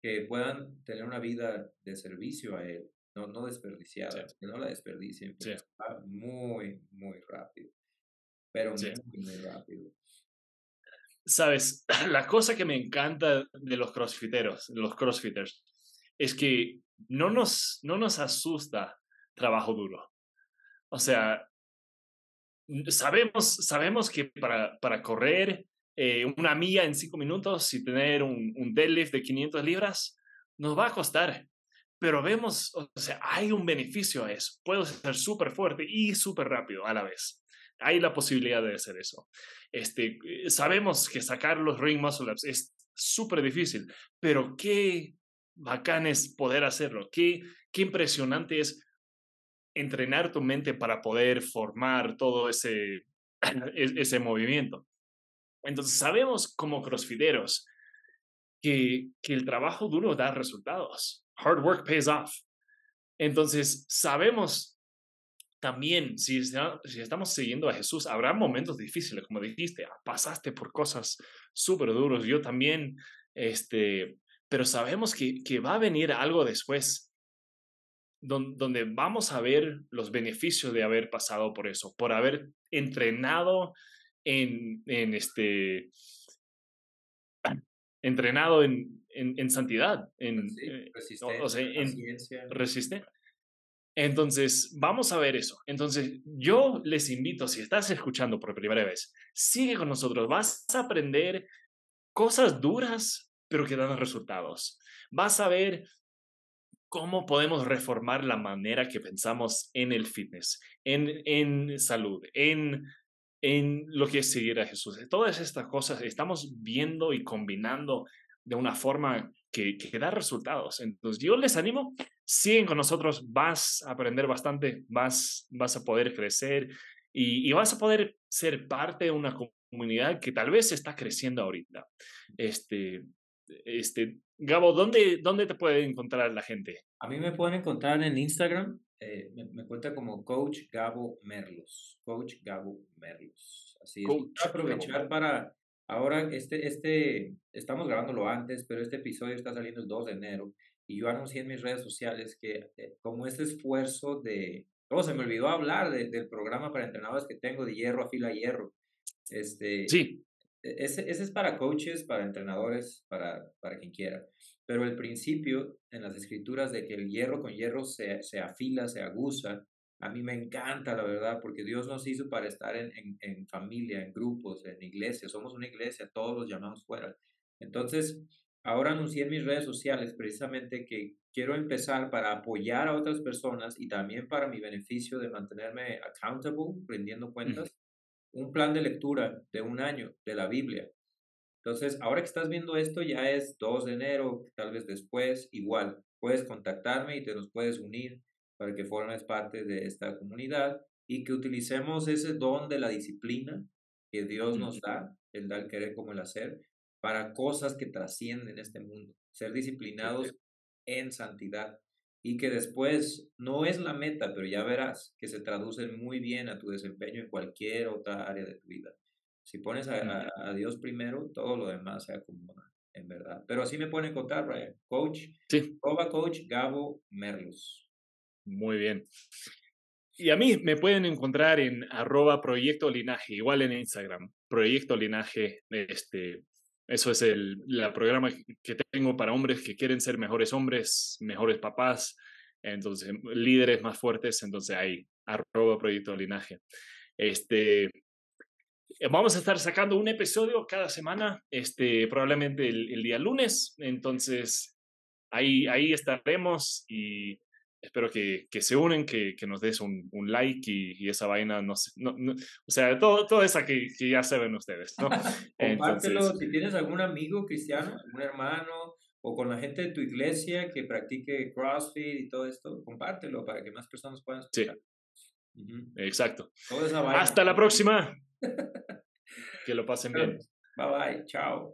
que 0.01 0.21
puedan 0.21 0.83
tener 0.83 1.03
una 1.03 1.19
vida 1.19 1.71
de 1.83 1.95
servicio 1.95 2.57
a 2.57 2.65
Él, 2.65 2.89
no, 3.15 3.27
no 3.27 3.45
desperdiciada, 3.45 4.25
que 4.39 4.47
no 4.47 4.57
la 4.57 4.67
desperdicien, 4.67 5.35
porque 5.37 5.57
muy, 6.05 6.81
muy 6.91 7.19
rápido, 7.27 7.71
pero 8.51 8.73
muy, 8.73 9.23
muy 9.23 9.35
rápido. 9.37 9.91
Sabes, 11.25 11.85
la 12.09 12.25
cosa 12.25 12.55
que 12.55 12.65
me 12.65 12.75
encanta 12.75 13.47
de 13.53 13.77
los 13.77 13.91
crossfiteros, 13.91 14.67
de 14.67 14.81
los 14.81 14.95
crossfitters, 14.95 15.63
es 16.17 16.33
que 16.33 16.79
no 17.09 17.29
nos, 17.29 17.79
no 17.83 17.97
nos 17.97 18.19
asusta 18.19 18.97
trabajo 19.35 19.73
duro. 19.73 20.11
O 20.89 20.99
sea, 20.99 21.47
sabemos, 22.87 23.55
sabemos 23.65 24.09
que 24.09 24.25
para, 24.25 24.77
para 24.79 25.01
correr 25.01 25.65
eh, 25.95 26.25
una 26.37 26.55
milla 26.55 26.83
en 26.83 26.95
cinco 26.95 27.17
minutos 27.17 27.73
y 27.73 27.83
tener 27.83 28.23
un, 28.23 28.73
deadlift 28.73 29.11
de 29.11 29.21
500 29.21 29.63
libras, 29.63 30.17
nos 30.57 30.77
va 30.77 30.87
a 30.87 30.91
costar. 30.91 31.45
Pero 31.99 32.23
vemos, 32.23 32.73
o 32.73 32.89
sea, 32.95 33.19
hay 33.21 33.51
un 33.51 33.65
beneficio 33.65 34.25
a 34.25 34.31
eso. 34.31 34.53
Puedo 34.63 34.85
ser 34.85 35.15
súper 35.15 35.51
fuerte 35.51 35.85
y 35.87 36.15
súper 36.15 36.47
rápido 36.47 36.85
a 36.85 36.93
la 36.93 37.03
vez. 37.03 37.43
Hay 37.79 37.99
la 37.99 38.13
posibilidad 38.13 38.61
de 38.61 38.75
hacer 38.75 38.97
eso. 38.97 39.27
Este, 39.71 40.17
eh, 40.25 40.49
sabemos 40.49 41.09
que 41.09 41.21
sacar 41.21 41.57
los 41.57 41.79
ring 41.79 41.99
muscle 41.99 42.31
ups 42.31 42.43
es 42.43 42.75
súper 42.93 43.41
difícil, 43.41 43.91
pero 44.19 44.55
qué 44.55 45.13
bacán 45.55 46.07
es 46.07 46.33
poder 46.35 46.63
hacerlo. 46.63 47.09
Qué, 47.11 47.43
qué 47.71 47.83
impresionante 47.83 48.59
es 48.59 48.83
entrenar 49.75 50.31
tu 50.31 50.41
mente 50.41 50.73
para 50.73 51.01
poder 51.01 51.41
formar 51.41 52.17
todo 52.17 52.49
ese, 52.49 53.05
e-, 53.75 53.93
ese 53.97 54.19
movimiento. 54.19 54.85
Entonces, 55.63 55.97
sabemos 55.97 56.53
como 56.55 56.81
crossfiteros 56.81 57.65
que, 58.61 59.09
que 59.21 59.33
el 59.33 59.45
trabajo 59.45 59.87
duro 59.87 60.15
da 60.15 60.31
resultados. 60.31 61.25
Hard 61.35 61.63
work 61.63 61.85
pays 61.85 62.07
off. 62.07 62.33
Entonces, 63.19 63.85
sabemos 63.87 64.79
también, 65.61 66.17
si, 66.17 66.43
si 66.43 67.01
estamos 67.01 67.33
siguiendo 67.33 67.69
a 67.69 67.73
Jesús, 67.73 68.07
habrá 68.07 68.33
momentos 68.33 68.77
difíciles, 68.77 69.25
como 69.27 69.39
dijiste, 69.39 69.85
ah, 69.85 69.95
pasaste 70.03 70.51
por 70.51 70.71
cosas 70.71 71.17
súper 71.53 71.89
duros, 71.89 72.25
yo 72.25 72.41
también, 72.41 72.97
este, 73.35 74.17
pero 74.49 74.65
sabemos 74.65 75.13
que, 75.13 75.43
que 75.43 75.59
va 75.59 75.75
a 75.75 75.79
venir 75.79 76.11
algo 76.11 76.43
después, 76.43 77.13
donde 78.23 78.83
vamos 78.85 79.31
a 79.31 79.41
ver 79.41 79.81
los 79.89 80.11
beneficios 80.11 80.73
de 80.73 80.83
haber 80.83 81.09
pasado 81.09 81.53
por 81.53 81.67
eso, 81.67 81.95
por 81.95 82.11
haber 82.11 82.49
entrenado 82.71 83.73
en, 84.23 84.83
en 84.85 85.13
este, 85.13 85.89
entrenado 88.01 88.63
en, 88.63 89.03
en, 89.09 89.49
santidad, 89.49 90.09
en, 90.17 90.47
eh, 90.61 90.91
o, 91.41 91.49
sea, 91.49 91.61
en 91.61 92.17
resiste. 92.49 93.03
Entonces, 93.95 94.75
vamos 94.79 95.11
a 95.11 95.17
ver 95.17 95.35
eso. 95.35 95.59
Entonces, 95.67 96.21
yo 96.25 96.81
les 96.85 97.09
invito, 97.09 97.47
si 97.47 97.61
estás 97.61 97.89
escuchando 97.91 98.39
por 98.39 98.55
primera 98.55 98.85
vez, 98.85 99.13
sigue 99.33 99.75
con 99.75 99.89
nosotros. 99.89 100.27
Vas 100.27 100.65
a 100.73 100.79
aprender 100.79 101.47
cosas 102.13 102.61
duras, 102.61 103.31
pero 103.49 103.65
que 103.65 103.75
dan 103.75 103.97
resultados. 103.97 104.79
Vas 105.11 105.39
a 105.41 105.49
ver 105.49 105.83
cómo 106.87 107.25
podemos 107.25 107.65
reformar 107.65 108.23
la 108.23 108.37
manera 108.37 108.87
que 108.87 108.99
pensamos 109.01 109.69
en 109.73 109.91
el 109.91 110.05
fitness, 110.05 110.61
en, 110.85 111.21
en 111.25 111.79
salud, 111.79 112.21
en 112.33 112.85
en 113.41 113.85
lo 113.87 114.07
que 114.07 114.19
es 114.19 114.31
seguir 114.31 114.59
a 114.59 114.65
Jesús. 114.65 114.99
Todas 115.09 115.39
estas 115.39 115.67
cosas 115.67 116.01
estamos 116.01 116.53
viendo 116.61 117.13
y 117.13 117.23
combinando 117.23 118.05
de 118.43 118.55
una 118.55 118.75
forma 118.75 119.31
que, 119.51 119.77
da 119.99 120.11
resultados. 120.11 120.79
Entonces, 120.79 121.21
yo 121.21 121.35
les 121.37 121.57
animo, 121.57 121.95
siguen 122.23 122.65
con 122.65 122.77
nosotros, 122.77 123.31
vas 123.31 123.83
a 123.85 123.91
aprender 123.91 124.27
bastante, 124.27 124.83
vas, 124.87 125.47
vas 125.49 125.75
a 125.75 125.83
poder 125.83 126.13
crecer 126.13 126.69
y, 127.11 127.49
y 127.49 127.53
vas 127.53 127.73
a 127.73 127.77
poder 127.77 128.15
ser 128.29 128.67
parte 128.67 129.05
de 129.05 129.11
una 129.11 129.35
comunidad 129.69 130.19
que 130.19 130.31
tal 130.31 130.51
vez 130.51 130.71
está 130.71 130.95
creciendo 130.95 131.41
ahorita. 131.43 131.85
Este, 132.37 133.03
este, 133.65 134.17
Gabo, 134.37 134.73
¿dónde, 134.73 135.19
¿dónde 135.21 135.45
te 135.45 135.55
puede 135.55 135.83
encontrar 135.83 136.31
la 136.31 136.41
gente? 136.41 136.79
A 136.99 137.07
mí 137.07 137.19
me 137.19 137.31
pueden 137.31 137.59
encontrar 137.59 138.01
en 138.01 138.17
Instagram, 138.17 138.79
eh, 139.01 139.31
me, 139.33 139.65
cuenta 139.65 139.95
como 139.95 140.23
Coach 140.23 140.69
Gabo 140.71 141.19
Merlos. 141.23 141.99
Coach 142.03 142.35
Gabo 142.43 142.79
Merlos. 142.97 143.75
Así 143.81 144.03
es. 144.03 144.45
aprovechar 144.45 145.09
para. 145.09 145.55
Ahora, 145.87 146.29
este, 146.31 146.67
este, 146.67 147.35
estamos 147.51 147.87
grabándolo 147.87 148.29
antes, 148.29 148.63
pero 148.63 148.81
este 148.81 148.97
episodio 148.97 149.35
está 149.35 149.53
saliendo 149.53 149.81
el 149.81 149.87
2 149.87 150.05
de 150.05 150.11
enero. 150.11 150.53
Y 150.87 150.99
yo 150.99 151.09
anuncié 151.09 151.41
en 151.41 151.47
mis 151.47 151.61
redes 151.61 151.81
sociales 151.81 152.37
que, 152.39 152.69
eh, 152.77 152.95
como 153.01 153.25
este 153.25 153.43
esfuerzo 153.43 154.21
de. 154.21 154.67
Oh, 154.89 155.01
se 155.01 155.15
me 155.15 155.23
olvidó 155.23 155.47
hablar 155.47 155.89
del 155.89 156.27
programa 156.29 156.71
para 156.71 156.85
entrenadores 156.85 157.25
que 157.25 157.35
tengo 157.35 157.65
de 157.65 157.73
hierro 157.73 158.03
a 158.03 158.09
fila 158.09 158.31
hierro. 158.31 158.73
Este, 159.29 159.87
sí. 159.89 160.23
E, 160.61 160.75
ese, 160.85 161.09
ese 161.09 161.23
es 161.23 161.31
para 161.31 161.57
coaches, 161.57 162.03
para 162.03 162.23
entrenadores, 162.23 163.03
para, 163.07 163.49
para 163.59 163.79
quien 163.79 163.91
quiera. 163.91 164.23
Pero 164.71 164.85
el 164.85 164.95
principio 164.95 165.79
en 165.89 166.01
las 166.01 166.15
escrituras 166.15 166.71
de 166.71 166.85
que 166.85 166.93
el 166.93 167.09
hierro 167.09 167.41
con 167.41 167.51
hierro 167.51 167.83
se, 167.83 168.23
se 168.23 168.39
afila, 168.39 168.87
se 168.87 169.01
aguza, 169.01 169.67
a 169.99 170.07
mí 170.07 170.23
me 170.23 170.33
encanta, 170.33 170.95
la 170.95 171.03
verdad, 171.03 171.39
porque 171.41 171.65
Dios 171.65 171.87
nos 171.87 172.07
hizo 172.07 172.29
para 172.29 172.47
estar 172.47 172.77
en, 172.77 172.89
en, 172.95 173.17
en 173.19 173.45
familia, 173.47 174.01
en 174.01 174.13
grupos, 174.13 174.65
en 174.65 174.81
iglesia. 174.81 175.27
Somos 175.27 175.53
una 175.53 175.67
iglesia, 175.67 176.09
todos 176.13 176.37
los 176.37 176.49
llamamos 176.49 176.85
fuera. 176.85 177.13
Entonces, 177.59 178.21
ahora 178.63 178.93
anuncié 178.93 179.23
en 179.23 179.31
mis 179.31 179.43
redes 179.43 179.65
sociales 179.65 180.13
precisamente 180.13 180.85
que 180.85 181.17
quiero 181.33 181.53
empezar 181.53 182.09
para 182.09 182.31
apoyar 182.31 182.87
a 182.87 182.95
otras 182.95 183.19
personas 183.19 183.77
y 183.77 183.89
también 183.89 184.29
para 184.29 184.47
mi 184.47 184.61
beneficio 184.61 185.19
de 185.19 185.27
mantenerme 185.27 185.99
accountable, 185.99 186.81
rindiendo 186.87 187.33
cuentas, 187.33 187.75
un 188.31 188.53
plan 188.53 188.73
de 188.73 188.83
lectura 188.83 189.43
de 189.51 189.61
un 189.61 189.81
año 189.81 190.15
de 190.23 190.33
la 190.33 190.47
Biblia. 190.47 190.89
Entonces, 191.63 191.99
ahora 192.01 192.21
que 192.21 192.27
estás 192.27 192.49
viendo 192.49 192.75
esto, 192.75 193.01
ya 193.03 193.29
es 193.29 193.57
2 193.59 193.85
de 193.85 193.93
enero, 193.93 194.47
tal 194.55 194.71
vez 194.71 194.87
después, 194.87 195.47
igual, 195.51 196.03
puedes 196.19 196.43
contactarme 196.43 197.17
y 197.17 197.23
te 197.23 197.35
nos 197.35 197.51
puedes 197.51 197.79
unir 197.79 198.19
para 198.57 198.73
que 198.75 198.85
formes 198.85 199.23
parte 199.23 199.63
de 199.63 199.85
esta 199.85 200.17
comunidad 200.17 200.81
y 201.07 201.23
que 201.23 201.33
utilicemos 201.33 202.07
ese 202.07 202.33
don 202.33 202.67
de 202.69 202.79
la 202.79 202.89
disciplina 202.89 203.63
que 204.11 204.25
Dios 204.25 204.57
nos 204.57 204.79
da, 204.81 205.15
el 205.33 205.47
dar, 205.47 205.67
querer 205.67 205.93
como 205.95 206.11
el 206.11 206.19
hacer, 206.19 206.61
para 207.01 207.33
cosas 207.33 207.75
que 207.75 207.87
trascienden 207.87 208.59
este 208.59 208.79
mundo, 208.79 209.13
ser 209.31 209.53
disciplinados 209.53 210.33
en 210.85 211.11
santidad. 211.11 211.79
y 212.23 212.37
que 212.37 212.51
después 212.51 213.29
no 213.39 213.65
es 213.65 213.79
la 213.79 213.93
meta, 213.93 214.33
pero 214.35 214.45
ya 214.45 214.63
verás 214.63 215.15
que 215.17 215.27
se 215.27 215.39
traduce 215.41 215.87
muy 215.87 216.19
bien 216.19 216.49
a 216.49 216.59
tu 216.59 216.69
desempeño 216.69 217.21
en 217.21 217.29
cualquier 217.29 217.87
otra 217.87 218.25
área 218.25 218.45
de 218.45 218.55
tu 218.55 218.67
vida. 218.67 218.93
Si 219.43 219.57
pones 219.59 219.87
a, 219.87 220.29
a, 220.35 220.53
Dios 220.53 220.77
primero, 220.77 221.29
todo 221.33 221.57
lo 221.57 221.67
demás 221.67 222.05
se 222.05 222.13
acomoda, 222.13 222.71
en 222.93 223.07
verdad. 223.07 223.43
Pero 223.47 223.63
así 223.63 223.77
me 223.77 223.87
pone 223.87 224.09
en 224.09 224.13
contar, 224.13 224.45
Brian. 224.45 224.73
Coach, 224.87 225.19
sí. 225.49 225.77
Coach 225.79 226.41
Gabo 226.47 227.01
Merlos. 227.09 227.87
Muy 228.45 228.77
bien. 228.77 229.07
Y 230.17 230.29
a 230.29 230.35
mí 230.35 230.57
me 230.57 230.75
pueden 230.75 231.05
encontrar 231.05 231.59
en 231.59 231.83
arroba 231.91 232.41
proyecto 232.41 232.89
linaje, 232.89 233.33
igual 233.33 233.61
en 233.61 233.71
Instagram, 233.73 234.31
proyecto 234.47 234.95
linaje, 234.95 235.63
este, 235.69 236.43
eso 236.87 237.11
es 237.11 237.21
el 237.21 237.57
programa 237.93 238.29
que 238.61 238.75
tengo 238.91 239.15
para 239.15 239.33
hombres 239.33 239.63
que 239.63 239.75
quieren 239.75 240.01
ser 240.01 240.17
mejores 240.17 240.53
hombres, 240.53 241.17
mejores 241.21 241.57
papás, 241.57 242.17
entonces 242.61 243.13
líderes 243.33 243.81
más 243.81 243.97
fuertes, 243.97 244.43
entonces 244.43 244.75
ahí, 244.75 245.07
arroba 245.25 245.77
proyecto 245.77 246.15
linaje. 246.15 246.59
Este, 247.17 247.89
vamos 249.09 249.35
a 249.35 249.39
estar 249.39 249.57
sacando 249.57 249.97
un 249.97 250.07
episodio 250.07 250.65
cada 250.67 250.89
semana, 250.89 251.43
este, 251.49 252.07
probablemente 252.07 252.67
el, 252.67 252.93
el 252.93 253.03
día 253.03 253.17
lunes, 253.17 253.75
entonces 253.79 254.77
ahí, 255.31 255.67
ahí 255.67 255.93
estaremos 255.93 256.85
y 256.87 257.39
espero 257.81 258.11
que, 258.11 258.47
que 258.51 258.61
se 258.61 258.75
unen, 258.75 259.05
que, 259.05 259.35
que, 259.35 259.47
nos 259.47 259.59
des 259.59 259.81
un, 259.81 260.07
un 260.11 260.31
like 260.31 260.71
y, 260.71 261.03
y, 261.03 261.09
esa 261.09 261.25
vaina, 261.25 261.61
no, 261.61 261.73
no, 261.95 262.15
no, 262.15 262.33
o 262.33 262.71
sea, 262.71 262.97
todo, 262.99 263.25
todo 263.25 263.41
esa 263.41 263.65
que, 263.65 263.87
que 263.97 264.09
ya 264.09 264.21
saben 264.21 264.55
ustedes, 264.55 264.93
¿no? 264.99 265.09
Compártelo, 265.57 266.35
si 266.35 266.51
tienes 266.51 266.75
algún 266.75 267.01
amigo 267.01 267.45
cristiano, 267.45 267.95
algún 268.05 268.21
hermano, 268.21 268.95
o 269.21 269.35
con 269.35 269.49
la 269.49 269.57
gente 269.57 269.81
de 269.83 269.91
tu 269.91 270.01
iglesia 270.01 270.71
que 270.71 270.83
practique 270.83 271.51
CrossFit 271.53 272.19
y 272.19 272.29
todo 272.29 272.47
esto, 272.47 272.83
compártelo 272.83 273.45
para 273.45 273.63
que 273.63 273.71
más 273.71 273.87
personas 273.87 274.23
puedan 274.23 274.41
escuchar. 274.41 274.77
Sí, 275.53 275.63
exacto. 275.97 276.51
Hasta 277.07 277.43
la 277.43 277.55
próxima. 277.55 278.15
que 279.65 279.75
lo 279.75 279.85
pasen 279.85 280.13
bien. 280.13 280.37
Pues, 280.37 280.49
bye 280.77 281.15
bye, 281.15 281.25
chao. 281.25 281.71